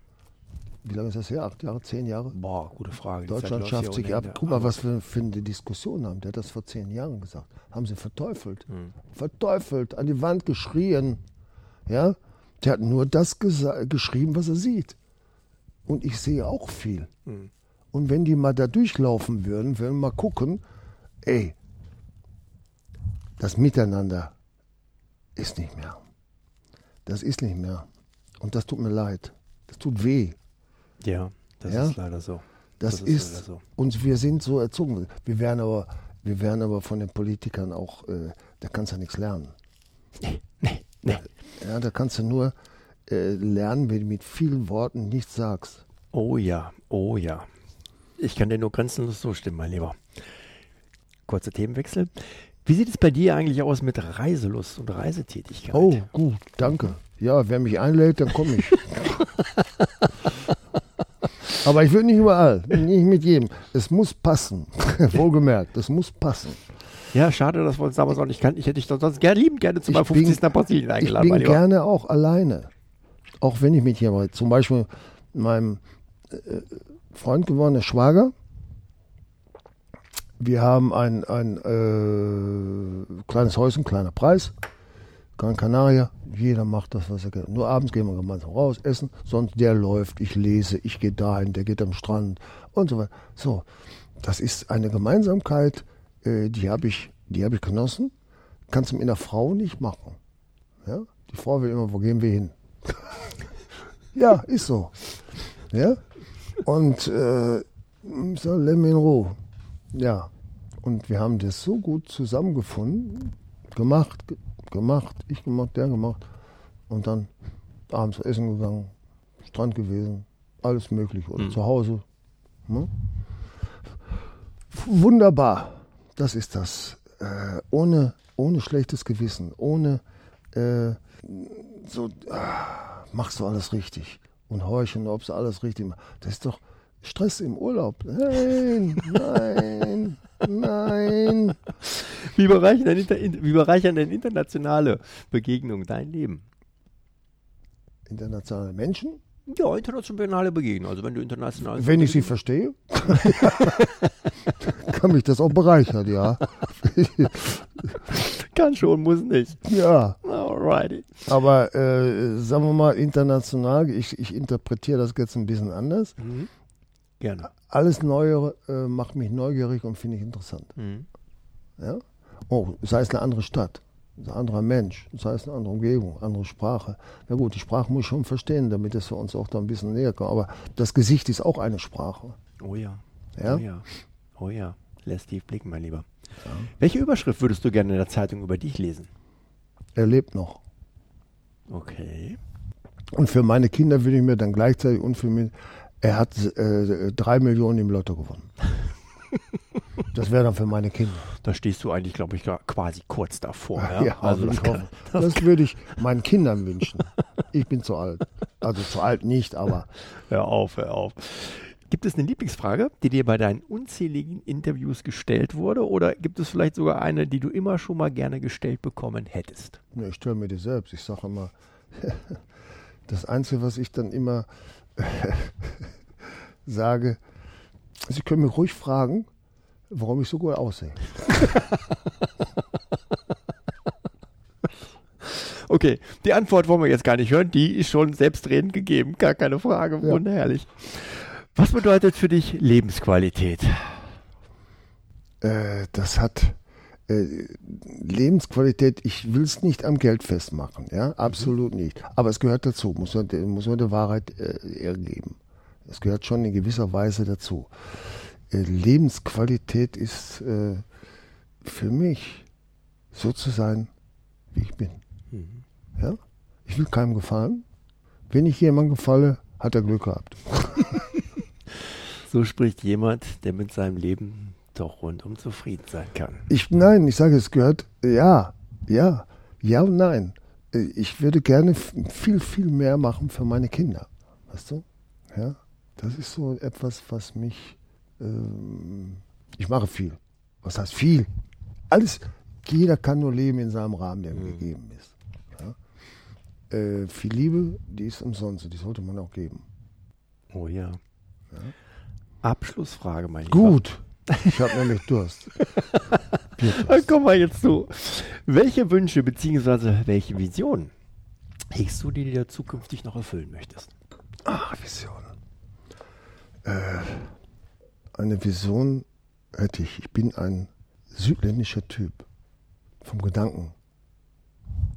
Wie 0.82 0.94
lange 0.94 1.08
ist 1.08 1.16
das 1.16 1.30
her? 1.30 1.44
Acht 1.44 1.62
Jahre, 1.62 1.80
zehn 1.82 2.06
Jahre? 2.06 2.30
Boah, 2.30 2.70
gute 2.74 2.90
Frage. 2.90 3.26
Deutschland 3.26 3.66
schafft 3.68 3.94
sich 3.94 4.14
ab. 4.14 4.34
Guck 4.38 4.48
mal, 4.48 4.62
was 4.62 4.82
wir 4.82 5.00
für 5.00 5.20
eine 5.20 5.30
Diskussion 5.30 6.06
haben. 6.06 6.20
Der 6.20 6.28
hat 6.28 6.38
das 6.38 6.50
vor 6.50 6.64
zehn 6.64 6.90
Jahren 6.90 7.20
gesagt. 7.20 7.46
Haben 7.70 7.86
sie 7.86 7.96
verteufelt. 7.96 8.66
Hm. 8.66 8.92
Verteufelt, 9.12 9.96
an 9.96 10.06
die 10.06 10.22
Wand 10.22 10.46
geschrien. 10.46 11.18
Ja? 11.86 12.16
Der 12.64 12.72
hat 12.72 12.80
nur 12.80 13.06
das 13.06 13.38
geschrieben, 13.38 14.34
was 14.34 14.48
er 14.48 14.56
sieht. 14.56 14.96
Und 15.86 16.04
ich 16.04 16.18
sehe 16.20 16.46
auch 16.46 16.68
viel. 16.70 17.08
Hm. 17.24 17.50
Und 17.90 18.08
wenn 18.10 18.24
die 18.24 18.36
mal 18.36 18.54
da 18.54 18.66
durchlaufen 18.66 19.44
würden, 19.44 19.78
würden 19.78 19.98
mal 19.98 20.12
gucken, 20.12 20.62
ey, 21.22 21.54
das 23.38 23.56
Miteinander 23.56 24.32
ist 25.34 25.58
nicht 25.58 25.76
mehr. 25.76 26.00
Das 27.06 27.22
ist 27.22 27.42
nicht 27.42 27.56
mehr. 27.56 27.86
Und 28.38 28.54
das 28.54 28.66
tut 28.66 28.78
mir 28.78 28.90
leid. 28.90 29.32
Das 29.66 29.78
tut 29.78 30.04
weh. 30.04 30.32
Ja, 31.04 31.30
das 31.60 31.74
Ja? 31.74 31.84
ist 31.86 31.96
leider 31.96 32.20
so. 32.20 32.40
Das, 32.78 32.92
Das 32.98 33.00
ist 33.02 33.08
ist, 33.08 33.32
leider 33.32 33.44
so. 33.44 33.60
und 33.76 34.04
wir 34.04 34.16
sind 34.16 34.42
so 34.42 34.58
erzogen. 34.60 35.06
Wir 35.24 35.38
werden 35.38 35.60
aber, 35.60 35.86
wir 36.22 36.40
werden 36.40 36.62
aber 36.62 36.80
von 36.80 37.00
den 37.00 37.08
Politikern 37.10 37.72
auch, 37.72 38.06
äh, 38.08 38.30
da 38.60 38.68
kannst 38.68 38.92
du 38.92 38.96
nichts 38.98 39.16
lernen. 39.18 39.48
Nee, 40.22 40.40
nee. 41.02 41.18
Ja, 41.66 41.80
da 41.80 41.90
kannst 41.90 42.18
du 42.18 42.22
nur 42.22 42.52
äh, 43.10 43.34
lernen, 43.34 43.90
wenn 43.90 44.00
du 44.00 44.06
mit 44.06 44.24
vielen 44.24 44.68
Worten 44.68 45.08
nichts 45.08 45.34
sagst. 45.34 45.84
Oh 46.12 46.36
ja, 46.36 46.72
oh 46.88 47.16
ja. 47.16 47.44
Ich 48.18 48.36
kann 48.36 48.50
dir 48.50 48.58
nur 48.58 48.70
grenzenlos 48.70 49.20
zustimmen, 49.20 49.56
mein 49.56 49.70
Lieber. 49.70 49.94
kurzer 51.26 51.50
Themenwechsel. 51.50 52.08
Wie 52.66 52.74
sieht 52.74 52.88
es 52.88 52.98
bei 52.98 53.10
dir 53.10 53.34
eigentlich 53.34 53.62
aus 53.62 53.82
mit 53.82 53.98
Reiselust 54.18 54.78
und 54.78 54.90
Reisetätigkeit? 54.90 55.74
Oh, 55.74 55.96
gut, 56.12 56.36
danke. 56.56 56.94
Ja, 57.18 57.48
wer 57.48 57.58
mich 57.58 57.80
einlädt, 57.80 58.20
dann 58.20 58.32
komme 58.32 58.56
ich. 58.56 58.64
Aber 61.66 61.84
ich 61.84 61.92
will 61.92 62.02
nicht 62.04 62.16
überall, 62.16 62.62
nicht 62.68 63.04
mit 63.04 63.24
jedem. 63.24 63.48
Es 63.72 63.90
muss 63.90 64.14
passen. 64.14 64.66
Wohlgemerkt, 65.12 65.76
es 65.76 65.88
muss 65.88 66.10
passen. 66.10 66.50
Ja, 67.12 67.30
schade, 67.32 67.64
dass 67.64 67.78
wir 67.78 67.84
uns 67.84 67.96
damals 67.96 68.18
auch 68.18 68.24
nicht 68.24 68.40
kannten. 68.40 68.60
Ich 68.60 68.66
hätte 68.66 68.74
dich 68.74 68.86
doch 68.86 69.00
sonst 69.00 69.20
gerne 69.20 69.40
lieben 69.40 69.58
gerne 69.58 69.80
zu 69.80 69.90
meinem 69.92 70.04
50. 70.04 70.26
bin, 70.26 70.38
nach 70.42 70.52
Brasilien 70.52 70.90
eingeladen. 70.90 71.26
Ich 71.26 71.32
bin 71.32 71.42
gerne 71.44 71.82
auch 71.82 72.08
alleine. 72.08 72.68
Auch 73.40 73.62
wenn 73.62 73.74
ich 73.74 73.82
mit 73.82 74.00
jemandem, 74.00 74.32
zum 74.32 74.48
Beispiel 74.48 74.86
meinem 75.32 75.78
äh, 76.30 76.36
Freund 77.12 77.46
gewordenen 77.46 77.82
Schwager, 77.82 78.32
wir 80.38 80.62
haben 80.62 80.94
ein, 80.94 81.24
ein 81.24 81.58
äh, 81.58 83.22
kleines 83.28 83.56
Häuschen, 83.56 83.84
kleiner 83.84 84.10
Preis, 84.10 84.52
Gran 85.36 85.56
Canaria. 85.56 86.10
Jeder 86.34 86.64
macht 86.64 86.94
das, 86.94 87.10
was 87.10 87.24
er 87.24 87.30
kann. 87.30 87.44
Nur 87.48 87.68
abends 87.68 87.92
gehen 87.92 88.06
wir 88.06 88.16
gemeinsam 88.16 88.50
raus, 88.50 88.78
essen. 88.82 89.10
Sonst 89.24 89.60
der 89.60 89.74
läuft, 89.74 90.20
ich 90.20 90.34
lese, 90.36 90.78
ich 90.78 90.98
gehe 90.98 91.12
dahin, 91.12 91.52
der 91.52 91.64
geht 91.64 91.82
am 91.82 91.92
Strand 91.92 92.40
und 92.72 92.88
so 92.88 92.98
weiter. 92.98 93.10
So, 93.34 93.64
das 94.22 94.40
ist 94.40 94.70
eine 94.70 94.88
Gemeinsamkeit, 94.88 95.84
äh, 96.24 96.48
die 96.48 96.70
habe 96.70 96.88
ich, 96.88 97.10
habe 97.34 97.56
ich 97.56 97.60
genossen. 97.60 98.10
Kannst 98.70 98.92
du 98.92 98.96
mit 98.96 99.02
einer 99.02 99.16
Frau 99.16 99.54
nicht 99.54 99.80
machen. 99.80 100.14
Ja? 100.86 101.00
Die 101.30 101.36
Frau 101.36 101.60
will 101.60 101.70
immer, 101.70 101.92
wo 101.92 101.98
gehen 101.98 102.22
wir 102.22 102.30
hin? 102.30 102.50
Ja, 104.14 104.34
ist 104.46 104.66
so. 104.66 104.90
Ja? 105.72 105.96
Und 106.64 107.06
äh, 107.08 107.62
so, 108.36 108.56
lass 108.56 108.76
mich 108.76 108.90
in 108.90 108.96
Ruhe. 108.96 109.36
Ja. 109.92 110.30
Und 110.82 111.08
wir 111.08 111.20
haben 111.20 111.38
das 111.38 111.62
so 111.62 111.76
gut 111.76 112.08
zusammengefunden, 112.08 113.32
gemacht, 113.74 114.24
gemacht, 114.70 115.16
ich 115.28 115.44
gemacht, 115.44 115.76
der 115.76 115.88
gemacht. 115.88 116.26
Und 116.88 117.06
dann 117.06 117.28
abends 117.92 118.18
essen 118.20 118.58
gegangen, 118.58 118.88
Strand 119.46 119.74
gewesen, 119.74 120.24
alles 120.62 120.90
mögliche. 120.90 121.30
Oder 121.30 121.44
mhm. 121.44 121.50
zu 121.50 121.62
Hause. 121.62 122.02
Ne? 122.66 122.88
Wunderbar 124.86 125.80
das 126.20 126.34
ist 126.34 126.54
das. 126.54 126.98
Äh, 127.18 127.60
ohne, 127.70 128.12
ohne 128.36 128.60
schlechtes 128.60 129.04
Gewissen, 129.04 129.52
ohne 129.56 130.00
äh, 130.54 130.90
so, 131.86 132.06
äh, 132.06 132.10
machst 133.12 133.40
du 133.40 133.46
alles 133.46 133.72
richtig 133.72 134.20
und 134.48 134.66
horchen, 134.66 135.06
ob 135.06 135.24
du 135.24 135.32
alles 135.32 135.62
richtig 135.62 135.86
machst. 135.86 136.02
Das 136.20 136.32
ist 136.32 136.46
doch 136.46 136.60
Stress 137.02 137.40
im 137.40 137.56
Urlaub. 137.56 138.04
Nein, 138.04 138.96
nein, 139.10 140.16
nein. 140.46 141.54
Wie 142.36 142.46
bereichern, 142.46 143.06
denn, 143.06 143.42
wie 143.42 143.52
bereichern 143.52 143.94
denn 143.94 144.10
internationale 144.10 145.00
Begegnungen 145.30 145.86
dein 145.86 146.12
Leben? 146.12 146.42
Internationale 148.08 148.72
Menschen? 148.72 149.20
Ja, 149.58 149.76
internationale 149.76 150.52
Begegnungen. 150.52 150.90
Also 150.90 151.02
wenn 151.02 151.14
du 151.14 151.22
international. 151.22 151.84
Wenn 151.86 152.00
ich 152.00 152.12
sie 152.12 152.22
verstehe, 152.22 152.72
kann 154.92 155.12
mich 155.12 155.24
das 155.24 155.40
auch 155.40 155.52
bereichern, 155.52 156.06
ja. 156.06 156.38
kann 158.60 158.74
schon, 158.74 159.02
muss 159.02 159.22
nicht. 159.22 159.56
Ja. 159.70 160.16
Alrighty. 160.22 161.04
Aber 161.28 161.74
äh, 161.74 162.36
sagen 162.38 162.64
wir 162.64 162.72
mal 162.72 162.96
international, 162.96 163.88
ich, 163.90 164.18
ich 164.18 164.34
interpretiere 164.34 164.98
das 164.98 165.14
jetzt 165.16 165.36
ein 165.36 165.46
bisschen 165.46 165.70
anders. 165.70 166.14
Mhm. 166.16 166.48
Gerne. 167.18 167.50
Alles 167.68 168.02
Neue 168.02 168.54
äh, 168.68 168.88
macht 168.88 169.14
mich 169.14 169.30
neugierig 169.30 169.84
und 169.84 169.96
finde 169.96 170.16
ich 170.16 170.22
interessant. 170.22 170.66
Mhm. 170.76 171.06
Ja? 171.78 171.98
Oh, 172.48 172.74
sei 172.82 173.00
es 173.00 173.10
eine 173.10 173.22
andere 173.22 173.42
Stadt 173.42 173.82
ein 174.26 174.32
anderer 174.32 174.62
Mensch, 174.62 175.08
das 175.12 175.24
heißt 175.24 175.48
eine 175.48 175.56
andere 175.56 175.72
Umgebung, 175.72 176.18
andere 176.20 176.44
Sprache. 176.44 176.96
Na 177.28 177.36
gut, 177.36 177.54
die 177.54 177.58
Sprache 177.58 177.92
muss 177.92 178.02
ich 178.02 178.06
schon 178.06 178.24
verstehen, 178.24 178.68
damit 178.70 178.94
es 178.94 179.06
für 179.06 179.14
uns 179.14 179.34
auch 179.34 179.48
da 179.48 179.58
ein 179.58 179.66
bisschen 179.66 179.94
näher 179.94 180.12
kommt. 180.12 180.30
Aber 180.30 180.48
das 180.76 180.94
Gesicht 180.94 181.28
ist 181.28 181.40
auch 181.40 181.58
eine 181.58 181.78
Sprache. 181.78 182.34
Oh 182.62 182.74
ja. 182.74 182.98
Ja? 183.42 183.56
Oh 183.56 183.58
ja. 183.58 183.82
Oh 184.38 184.50
ja. 184.50 184.74
Lässt 185.04 185.28
tief 185.28 185.44
blicken, 185.44 185.70
mein 185.70 185.82
Lieber. 185.82 186.04
Ja. 186.44 186.50
Welche 186.78 186.98
Überschrift 186.98 187.40
würdest 187.40 187.64
du 187.64 187.70
gerne 187.70 187.92
in 187.92 187.98
der 187.98 188.08
Zeitung 188.08 188.42
über 188.42 188.58
dich 188.58 188.78
lesen? 188.78 189.08
Er 189.94 190.06
lebt 190.06 190.34
noch. 190.34 190.60
Okay. 191.70 192.38
Und 193.12 193.28
für 193.28 193.42
meine 193.42 193.68
Kinder 193.68 194.04
würde 194.04 194.18
ich 194.18 194.22
mir 194.22 194.36
dann 194.36 194.52
gleichzeitig 194.52 195.00
und 195.00 195.16
für 195.16 195.28
mich, 195.28 195.50
er 196.00 196.16
hat 196.16 196.36
äh, 196.56 197.12
drei 197.12 197.40
Millionen 197.40 197.78
im 197.78 197.90
Lotto 197.90 198.16
gewonnen. 198.16 198.50
Das 200.14 200.30
wäre 200.30 200.44
dann 200.44 200.54
für 200.54 200.66
meine 200.66 200.90
Kinder. 200.90 201.12
Da 201.42 201.54
stehst 201.54 201.84
du 201.84 201.92
eigentlich, 201.92 202.14
glaube 202.14 202.36
ich, 202.36 202.42
quasi 202.66 203.02
kurz 203.06 203.38
davor. 203.38 203.82
Ja, 203.82 204.02
ja 204.02 204.20
also 204.20 204.46
das, 204.46 204.62
kann, 204.62 204.88
das, 205.12 205.24
das 205.34 205.42
würde 205.42 205.62
ich 205.62 205.76
meinen 205.98 206.22
Kindern 206.22 206.66
wünschen. 206.66 206.98
Ich 207.52 207.66
bin 207.66 207.82
zu 207.82 207.96
alt. 207.96 208.20
Also 208.60 208.82
zu 208.82 209.00
alt 209.00 209.24
nicht, 209.24 209.54
aber. 209.54 209.86
Hör 210.28 210.46
auf, 210.46 210.76
hör 210.76 210.94
auf. 210.94 211.12
Gibt 211.90 212.06
es 212.06 212.14
eine 212.14 212.22
Lieblingsfrage, 212.22 212.92
die 213.02 213.08
dir 213.08 213.24
bei 213.24 213.36
deinen 213.36 213.60
unzähligen 213.60 214.42
Interviews 214.44 215.02
gestellt 215.02 215.56
wurde? 215.56 215.88
Oder 215.88 216.14
gibt 216.14 216.38
es 216.38 216.48
vielleicht 216.48 216.76
sogar 216.76 217.02
eine, 217.02 217.26
die 217.26 217.40
du 217.40 217.48
immer 217.48 217.78
schon 217.78 217.96
mal 217.96 218.12
gerne 218.12 218.38
gestellt 218.38 218.80
bekommen 218.80 219.26
hättest? 219.26 219.80
Ja, 219.96 220.06
ich 220.06 220.14
stelle 220.14 220.36
mir 220.36 220.46
die 220.46 220.58
selbst. 220.58 220.92
Ich 220.92 221.02
sage 221.02 221.26
immer, 221.26 221.50
das 223.08 223.24
Einzige, 223.24 223.62
was 223.62 223.76
ich 223.76 223.90
dann 223.90 224.12
immer 224.12 224.46
sage, 226.66 227.18
Sie 228.08 228.22
können 228.22 228.42
mich 228.42 228.56
ruhig 228.56 228.72
fragen, 228.72 229.26
warum 229.90 230.22
ich 230.22 230.28
so 230.28 230.38
gut 230.38 230.54
aussehe. 230.54 230.92
okay, 235.68 235.98
die 236.24 236.32
Antwort 236.32 236.68
wollen 236.68 236.82
wir 236.82 236.88
jetzt 236.88 237.04
gar 237.04 237.16
nicht 237.16 237.30
hören. 237.30 237.50
Die 237.50 237.74
ist 237.74 237.90
schon 237.90 238.12
selbstredend 238.12 238.72
gegeben. 238.72 239.16
Gar 239.18 239.34
keine 239.34 239.58
Frage. 239.58 240.00
Ja. 240.02 240.12
Was 241.56 241.72
bedeutet 241.72 242.14
für 242.14 242.28
dich 242.28 242.52
Lebensqualität? 242.60 243.60
Äh, 245.40 245.86
das 245.92 246.18
hat 246.20 246.54
äh, 247.08 247.46
Lebensqualität, 248.02 249.00
ich 249.04 249.34
will 249.34 249.42
es 249.42 249.62
nicht 249.62 249.84
am 249.84 249.98
Geld 249.98 250.22
festmachen, 250.22 250.86
ja, 250.90 251.10
absolut 251.12 251.74
mhm. 251.74 251.80
nicht. 251.80 252.02
Aber 252.14 252.30
es 252.30 252.38
gehört 252.40 252.66
dazu, 252.66 252.94
muss 252.96 253.14
man, 253.14 253.26
muss 253.48 253.66
man 253.66 253.78
der 253.78 253.90
Wahrheit 253.90 254.38
äh, 254.38 254.84
ergeben. 254.84 255.36
Es 255.88 256.00
gehört 256.00 256.24
schon 256.24 256.44
in 256.44 256.52
gewisser 256.52 256.92
Weise 256.92 257.24
dazu. 257.24 257.66
Äh, 258.50 258.58
Lebensqualität 258.58 259.96
ist 259.96 260.40
äh, 260.42 260.76
für 261.62 261.90
mich 261.90 262.44
so 263.12 263.32
zu 263.32 263.50
sein, 263.50 263.88
wie 264.54 264.62
ich 264.62 264.74
bin. 264.74 264.90
Mhm. 265.32 265.64
Ja? 266.00 266.14
Ich 266.64 266.78
will 266.78 266.86
keinem 266.86 267.14
gefallen. 267.14 267.64
Wenn 268.30 268.46
ich 268.46 268.60
jemandem 268.60 268.94
gefalle, 268.94 269.38
hat 269.58 269.74
er 269.74 269.82
Glück 269.82 270.04
gehabt. 270.04 270.36
so 272.30 272.44
spricht 272.44 272.82
jemand, 272.84 273.44
der 273.44 273.52
mit 273.52 273.72
seinem 273.72 273.96
Leben 273.96 274.54
doch 274.74 275.02
rundum 275.02 275.36
zufrieden 275.36 275.84
sein 275.90 276.06
kann. 276.14 276.34
Ich, 276.48 276.70
nein, 276.70 277.06
ich 277.08 277.16
sage, 277.16 277.36
es 277.36 277.50
gehört, 277.50 277.86
ja, 278.04 278.54
ja, 278.88 279.26
ja 279.62 279.82
und 279.82 279.96
nein. 279.96 280.32
Ich 280.72 281.20
würde 281.20 281.40
gerne 281.40 281.74
viel, 281.74 282.38
viel 282.38 282.66
mehr 282.66 282.96
machen 282.96 283.28
für 283.28 283.44
meine 283.44 283.68
Kinder. 283.68 284.06
Weißt 284.52 284.70
du? 284.70 284.84
Ja, 285.36 285.56
das 285.96 286.16
ist 286.16 286.32
so 286.32 286.56
etwas, 286.60 287.02
was 287.08 287.34
mich 287.34 287.76
ähm, 288.20 289.16
ich 289.58 289.68
mache 289.68 289.86
viel. 289.86 290.16
Was 290.62 290.78
heißt 290.78 290.94
viel? 290.94 291.26
Alles, 291.88 292.20
jeder 292.68 292.96
kann 292.96 293.20
nur 293.20 293.32
leben 293.32 293.58
in 293.58 293.70
seinem 293.70 293.94
Rahmen, 293.94 294.22
der 294.22 294.34
mhm. 294.34 294.58
gegeben 294.58 294.90
ist. 294.98 295.14
Ja? 295.60 296.76
Äh, 296.78 297.08
viel 297.08 297.32
Liebe, 297.32 297.78
die 297.88 298.06
ist 298.06 298.22
umsonst, 298.22 298.72
die 298.72 298.76
sollte 298.76 299.00
man 299.00 299.18
auch 299.18 299.30
geben. 299.30 299.62
Oh 300.52 300.68
ja. 300.68 300.92
ja? 301.52 301.58
Abschlussfrage, 302.42 303.28
mein 303.28 303.44
Lieber. 303.44 303.58
Gut. 303.58 304.00
Ich 304.44 304.60
habe 304.60 304.76
nämlich 304.76 305.04
Durst. 305.06 305.50
Dann 306.88 307.06
kommen 307.06 307.26
wir 307.26 307.34
jetzt 307.34 307.62
zu. 307.62 307.88
Welche 308.46 308.90
Wünsche 308.90 309.22
bzw. 309.22 310.06
welche 310.06 310.38
Visionen 310.38 310.90
hegst 311.70 312.02
du, 312.02 312.10
die 312.10 312.24
du 312.24 312.30
dir 312.32 312.48
zukünftig 312.48 313.04
noch 313.04 313.16
erfüllen 313.16 313.50
möchtest? 313.50 313.90
Ach, 314.44 314.74
Visionen. 314.82 315.38
Äh, 316.64 317.00
eine 318.12 318.42
Vision 318.44 319.04
hätte 319.56 319.82
ich. 319.82 319.98
Ich 319.98 320.10
bin 320.10 320.34
ein 320.34 320.68
südländischer 321.06 321.86
Typ 321.88 322.12
vom 323.02 323.20
Gedanken. 323.22 323.72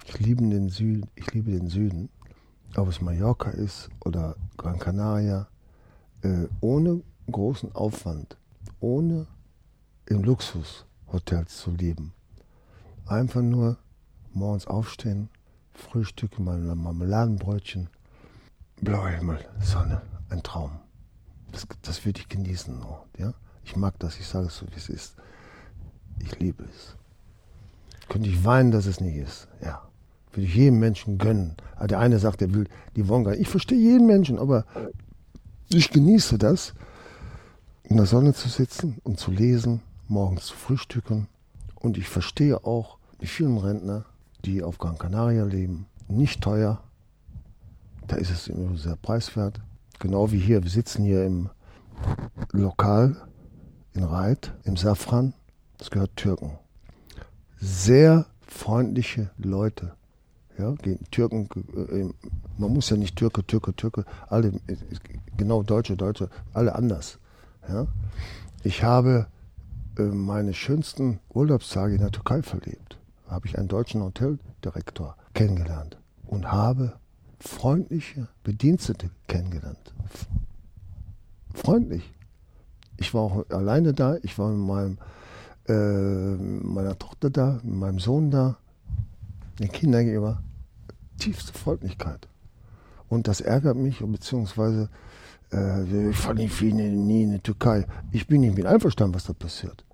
Ich 0.05 0.19
liebe 0.19 0.47
den 0.47 0.69
Süden, 0.69 1.09
ich 1.15 1.33
liebe 1.33 1.51
den 1.51 1.69
Süden, 1.69 2.09
ob 2.75 2.89
es 2.89 3.01
Mallorca 3.01 3.49
ist 3.49 3.89
oder 4.01 4.35
Gran 4.57 4.79
Canaria, 4.79 5.47
äh, 6.21 6.47
ohne 6.59 7.01
großen 7.31 7.73
Aufwand, 7.73 8.37
ohne 8.79 9.27
im 10.05 10.23
Luxushotels 10.23 11.57
zu 11.57 11.71
leben. 11.71 12.13
Einfach 13.05 13.41
nur 13.41 13.77
morgens 14.33 14.67
aufstehen, 14.67 15.29
Frühstück, 15.73 16.39
mal 16.39 16.57
ein 16.57 16.77
Marmeladenbrötchen, 16.77 17.89
blauer 18.81 19.09
Himmel, 19.09 19.39
Sonne, 19.59 20.01
ein 20.29 20.43
Traum. 20.43 20.71
Das, 21.51 21.67
das 21.81 22.05
würde 22.05 22.19
ich 22.19 22.29
genießen. 22.29 22.81
Ja? 23.17 23.33
Ich 23.63 23.75
mag 23.75 23.97
das, 23.99 24.19
ich 24.19 24.27
sage 24.27 24.47
es 24.47 24.57
so, 24.57 24.65
wie 24.67 24.77
es 24.77 24.89
ist. 24.89 25.15
Ich 26.19 26.39
liebe 26.39 26.63
es. 26.63 26.95
Könnte 28.09 28.29
ich 28.29 28.43
weinen, 28.43 28.71
dass 28.71 28.85
es 28.85 28.99
nicht 28.99 29.15
ist. 29.15 29.47
Ja. 29.61 29.87
Würde 30.31 30.47
ich 30.47 30.55
jedem 30.55 30.79
Menschen 30.79 31.17
gönnen. 31.17 31.55
Aber 31.75 31.87
der 31.87 31.99
eine 31.99 32.19
sagt, 32.19 32.41
er 32.41 32.53
will 32.53 32.67
die 32.95 33.07
Wonga. 33.07 33.33
Ich 33.33 33.49
verstehe 33.49 33.77
jeden 33.77 34.07
Menschen, 34.07 34.39
aber 34.39 34.65
ich 35.69 35.91
genieße 35.91 36.37
das, 36.37 36.73
in 37.93 37.97
der 37.97 38.07
Sonne 38.07 38.33
zu 38.33 38.49
sitzen 38.49 38.97
und 39.03 39.19
zu 39.19 39.29
lesen, 39.29 39.79
morgens 40.07 40.47
zu 40.47 40.55
frühstücken. 40.55 41.27
Und 41.75 41.95
ich 41.95 42.09
verstehe 42.09 42.65
auch 42.65 42.97
die 43.21 43.27
vielen 43.27 43.59
Rentner, 43.59 44.05
die 44.43 44.63
auf 44.63 44.79
Gran 44.79 44.97
Canaria 44.97 45.43
leben. 45.43 45.85
Nicht 46.07 46.41
teuer. 46.41 46.81
Da 48.07 48.15
ist 48.15 48.31
es 48.31 48.47
immer 48.47 48.75
sehr 48.79 48.95
preiswert. 48.95 49.61
Genau 49.99 50.31
wie 50.31 50.39
hier. 50.39 50.63
Wir 50.63 50.71
sitzen 50.71 51.03
hier 51.03 51.23
im 51.23 51.51
Lokal 52.51 53.15
in 53.93 54.03
Reit, 54.03 54.55
im 54.63 54.75
Safran. 54.75 55.35
Das 55.77 55.91
gehört 55.91 56.15
Türken. 56.15 56.57
Sehr 57.59 58.25
freundliche 58.47 59.29
Leute. 59.37 59.93
Ja, 60.57 60.73
Türken, 61.11 61.47
äh, 61.75 62.09
man 62.57 62.73
muss 62.73 62.89
ja 62.89 62.97
nicht 62.97 63.15
Türke, 63.17 63.45
Türke, 63.45 63.75
Türke, 63.75 64.03
alle, 64.29 64.51
genau 65.37 65.61
Deutsche, 65.61 65.95
Deutsche, 65.95 66.31
alle 66.53 66.73
anders. 66.73 67.19
Ja. 67.67 67.87
Ich 68.63 68.83
habe 68.83 69.27
äh, 69.97 70.03
meine 70.03 70.53
schönsten 70.53 71.19
Urlaubstage 71.29 71.95
in 71.95 72.01
der 72.01 72.11
Türkei 72.11 72.41
verlebt. 72.41 72.97
Habe 73.27 73.47
ich 73.47 73.57
einen 73.57 73.67
deutschen 73.67 74.01
Hoteldirektor 74.01 75.15
kennengelernt 75.33 75.97
und 76.25 76.51
habe 76.51 76.93
freundliche 77.39 78.27
Bedienstete 78.43 79.09
kennengelernt. 79.27 79.93
Freundlich. 81.53 82.13
Ich 82.97 83.13
war 83.13 83.21
auch 83.21 83.49
alleine 83.49 83.93
da, 83.93 84.17
ich 84.23 84.37
war 84.37 84.49
mit 84.49 84.67
meinem, 84.67 84.97
äh, 85.67 86.35
meiner 86.35 86.97
Tochter 86.97 87.29
da, 87.29 87.59
mit 87.63 87.75
meinem 87.75 87.99
Sohn 87.99 88.31
da, 88.31 88.57
den 89.59 89.71
Kindern 89.71 90.05
gegenüber. 90.05 90.41
Tiefste 91.17 91.53
Freundlichkeit. 91.53 92.27
Und 93.09 93.27
das 93.27 93.41
ärgert 93.41 93.77
mich, 93.77 93.99
beziehungsweise 93.99 94.89
äh, 95.53 96.09
ich 96.09 96.17
fahre 96.17 96.35
nicht 96.35 96.53
viel 96.53 96.73
nie 96.73 97.23
in 97.23 97.31
die 97.31 97.39
Türkei. 97.39 97.85
Ich 98.11 98.27
bin 98.27 98.41
nicht 98.41 98.55
mit 98.55 98.65
einverstanden, 98.65 99.15
was 99.15 99.25
da 99.25 99.33
passiert. 99.33 99.85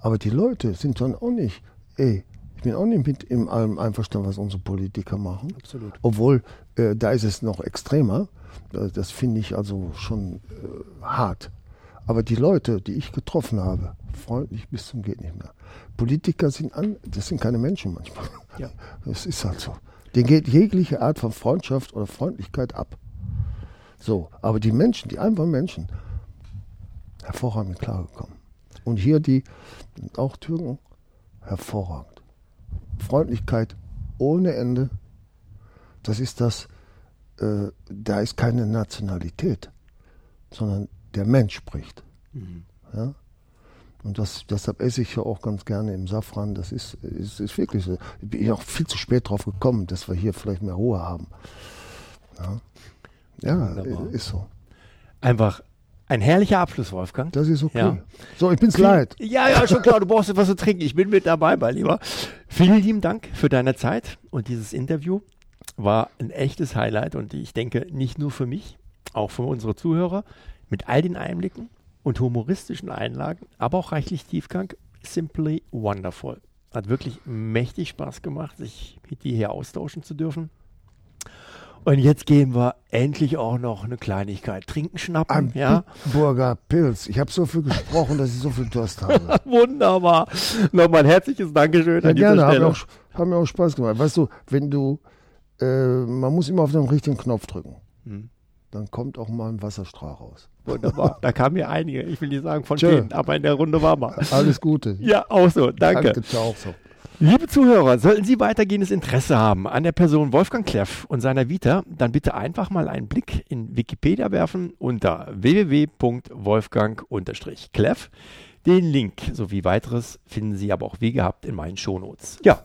Aber 0.00 0.18
die 0.18 0.30
Leute 0.30 0.74
sind 0.74 1.00
dann 1.00 1.14
auch 1.14 1.30
nicht, 1.30 1.62
ey, 1.96 2.24
ich 2.56 2.62
bin 2.62 2.74
auch 2.74 2.86
nicht 2.86 3.06
mit 3.06 3.22
in 3.22 3.48
allem 3.48 3.78
einverstanden, 3.78 4.28
was 4.28 4.38
unsere 4.38 4.60
Politiker 4.62 5.16
machen. 5.16 5.54
Absolut. 5.56 5.94
Obwohl, 6.02 6.42
äh, 6.76 6.96
da 6.96 7.12
ist 7.12 7.24
es 7.24 7.42
noch 7.42 7.60
extremer. 7.60 8.28
Das 8.70 9.10
finde 9.10 9.40
ich 9.40 9.56
also 9.56 9.92
schon 9.94 10.34
äh, 10.34 11.02
hart. 11.02 11.50
Aber 12.06 12.22
die 12.22 12.34
Leute, 12.34 12.80
die 12.80 12.92
ich 12.92 13.12
getroffen 13.12 13.60
habe, 13.60 13.96
freundlich 14.12 14.68
bis 14.68 14.86
zum 14.86 15.02
geht 15.02 15.20
nicht 15.20 15.36
mehr. 15.36 15.52
Politiker 15.96 16.50
sind 16.50 16.74
an, 16.74 16.96
das 17.06 17.28
sind 17.28 17.40
keine 17.40 17.58
Menschen 17.58 17.94
manchmal. 17.94 18.26
Ja. 18.58 18.70
Das 19.04 19.26
ist 19.26 19.44
halt 19.44 19.60
so. 19.60 19.76
Denen 20.14 20.26
geht 20.26 20.48
jegliche 20.48 21.02
Art 21.02 21.18
von 21.18 21.32
Freundschaft 21.32 21.92
oder 21.94 22.06
Freundlichkeit 22.06 22.74
ab. 22.74 22.96
So, 24.04 24.28
aber 24.42 24.60
die 24.60 24.70
Menschen, 24.70 25.08
die 25.08 25.18
einfachen 25.18 25.50
Menschen, 25.50 25.88
hervorragend 27.22 27.78
klargekommen. 27.78 28.36
Und 28.84 28.98
hier 28.98 29.18
die, 29.18 29.44
auch 30.18 30.36
Türken, 30.36 30.78
hervorragend. 31.40 32.20
Freundlichkeit 32.98 33.76
ohne 34.18 34.56
Ende. 34.56 34.90
Das 36.02 36.20
ist 36.20 36.42
das, 36.42 36.68
äh, 37.38 37.68
da 37.88 38.20
ist 38.20 38.36
keine 38.36 38.66
Nationalität, 38.66 39.70
sondern 40.52 40.90
der 41.14 41.24
Mensch 41.24 41.54
spricht. 41.54 42.02
Mhm. 42.34 42.64
Ja? 42.92 43.14
Und 44.02 44.18
das, 44.18 44.44
deshalb 44.46 44.82
esse 44.82 45.00
ich 45.00 45.16
ja 45.16 45.22
auch 45.22 45.40
ganz 45.40 45.64
gerne 45.64 45.94
im 45.94 46.08
Safran. 46.08 46.54
Das 46.54 46.72
ist, 46.72 46.92
ist, 47.00 47.40
ist 47.40 47.56
wirklich 47.56 47.82
so. 47.82 47.96
Ich 48.20 48.28
bin 48.28 48.50
auch 48.50 48.60
viel 48.60 48.86
zu 48.86 48.98
spät 48.98 49.30
drauf 49.30 49.46
gekommen, 49.46 49.86
dass 49.86 50.08
wir 50.08 50.14
hier 50.14 50.34
vielleicht 50.34 50.60
mehr 50.60 50.74
Ruhe 50.74 51.00
haben. 51.00 51.28
Ja. 52.38 52.60
Ja, 53.44 53.76
Wunderbar. 53.76 54.10
ist 54.10 54.26
so. 54.26 54.46
Einfach 55.20 55.62
ein 56.06 56.20
herrlicher 56.20 56.58
Abschluss, 56.58 56.92
Wolfgang. 56.92 57.32
Das 57.32 57.48
ist 57.48 57.62
okay. 57.62 57.78
Ja. 57.78 57.98
So, 58.36 58.50
ich 58.50 58.58
bin's 58.58 58.78
leid. 58.78 59.14
Ja, 59.18 59.48
ja, 59.48 59.66
schon 59.66 59.82
klar, 59.82 60.00
du 60.00 60.06
brauchst 60.06 60.28
etwas 60.30 60.48
zu 60.48 60.56
trinken. 60.56 60.82
Ich 60.82 60.94
bin 60.94 61.08
mit 61.10 61.26
dabei, 61.26 61.56
mein 61.56 61.74
Lieber. 61.74 61.98
Vielen 62.48 62.82
lieben 62.82 63.00
Dank 63.00 63.28
für 63.32 63.48
deine 63.48 63.74
Zeit 63.74 64.18
und 64.30 64.48
dieses 64.48 64.72
Interview 64.72 65.20
war 65.76 66.10
ein 66.18 66.30
echtes 66.30 66.76
Highlight 66.76 67.14
und 67.16 67.34
ich 67.34 67.52
denke 67.52 67.86
nicht 67.90 68.18
nur 68.18 68.30
für 68.30 68.46
mich, 68.46 68.76
auch 69.12 69.30
für 69.30 69.42
unsere 69.42 69.74
Zuhörer 69.74 70.24
mit 70.68 70.88
all 70.88 71.02
den 71.02 71.16
Einblicken 71.16 71.68
und 72.02 72.20
humoristischen 72.20 72.90
Einlagen, 72.90 73.46
aber 73.58 73.78
auch 73.78 73.92
reichlich 73.92 74.24
Tiefgang. 74.24 74.72
Simply 75.02 75.62
wonderful. 75.70 76.40
Hat 76.72 76.88
wirklich 76.88 77.18
mächtig 77.24 77.90
Spaß 77.90 78.22
gemacht, 78.22 78.56
sich 78.56 78.98
mit 79.08 79.24
dir 79.24 79.34
hier 79.34 79.50
austauschen 79.52 80.02
zu 80.02 80.14
dürfen. 80.14 80.50
Und 81.84 81.98
jetzt 81.98 82.24
gehen 82.26 82.54
wir 82.54 82.76
endlich 82.90 83.36
auch 83.36 83.58
noch 83.58 83.84
eine 83.84 83.96
Kleinigkeit 83.96 84.66
trinken, 84.66 84.96
schnappen. 84.96 85.36
Ein 85.36 85.52
ja? 85.54 85.84
Burger 86.12 86.56
Pilz. 86.68 87.08
Ich 87.08 87.18
habe 87.18 87.30
so 87.30 87.44
viel 87.44 87.62
gesprochen, 87.62 88.16
dass 88.16 88.30
ich 88.30 88.40
so 88.40 88.50
viel 88.50 88.66
Durst 88.66 89.02
habe. 89.02 89.20
Wunderbar. 89.44 90.28
Nochmal 90.72 91.00
ein 91.00 91.06
herzliches 91.06 91.52
Dankeschön 91.52 92.02
ja, 92.02 92.10
an 92.10 92.16
gerne, 92.16 92.40
Stelle. 92.40 92.46
Hat 92.46 92.58
mir, 92.58 92.66
auch, 92.66 93.18
hat 93.18 93.28
mir 93.28 93.36
auch 93.36 93.46
Spaß 93.46 93.76
gemacht. 93.76 93.98
Weißt 93.98 94.16
du, 94.16 94.28
wenn 94.48 94.70
du, 94.70 94.98
äh, 95.60 95.66
man 96.06 96.32
muss 96.34 96.48
immer 96.48 96.62
auf 96.62 96.72
den 96.72 96.88
richtigen 96.88 97.18
Knopf 97.18 97.46
drücken. 97.46 97.76
Hm. 98.04 98.30
Dann 98.74 98.90
kommt 98.90 99.18
auch 99.18 99.28
mal 99.28 99.50
ein 99.50 99.62
Wasserstrahl 99.62 100.14
raus. 100.14 100.48
Wunderbar. 100.64 101.18
Da 101.22 101.30
kamen 101.30 101.56
ja 101.56 101.68
einige. 101.68 102.02
Ich 102.02 102.20
will 102.20 102.28
nicht 102.28 102.42
sagen 102.42 102.64
von 102.64 102.76
denen, 102.76 103.12
aber 103.12 103.36
in 103.36 103.44
der 103.44 103.54
Runde 103.54 103.80
war 103.80 103.96
mal. 103.96 104.18
Alles 104.32 104.60
Gute. 104.60 104.96
Ja, 104.98 105.24
auch 105.28 105.48
so. 105.48 105.70
Danke. 105.70 106.12
Danke, 106.12 106.22
ciao. 106.22 106.56
So. 106.58 106.74
Liebe 107.20 107.46
Zuhörer, 107.46 108.00
sollten 108.00 108.24
Sie 108.24 108.40
weitergehendes 108.40 108.90
Interesse 108.90 109.38
haben 109.38 109.68
an 109.68 109.84
der 109.84 109.92
Person 109.92 110.32
Wolfgang 110.32 110.66
Kleff 110.66 111.04
und 111.04 111.20
seiner 111.20 111.48
Vita, 111.48 111.84
dann 111.86 112.10
bitte 112.10 112.34
einfach 112.34 112.70
mal 112.70 112.88
einen 112.88 113.06
Blick 113.06 113.44
in 113.48 113.76
Wikipedia 113.76 114.32
werfen 114.32 114.72
unter 114.80 115.28
www.wolfgang-kleff. 115.30 118.10
Den 118.66 118.84
Link 118.86 119.22
sowie 119.32 119.62
weiteres 119.62 120.18
finden 120.26 120.56
Sie 120.56 120.72
aber 120.72 120.86
auch 120.86 120.96
wie 120.98 121.12
gehabt 121.12 121.46
in 121.46 121.54
meinen 121.54 121.76
Shownotes. 121.76 122.40
Ja, 122.42 122.64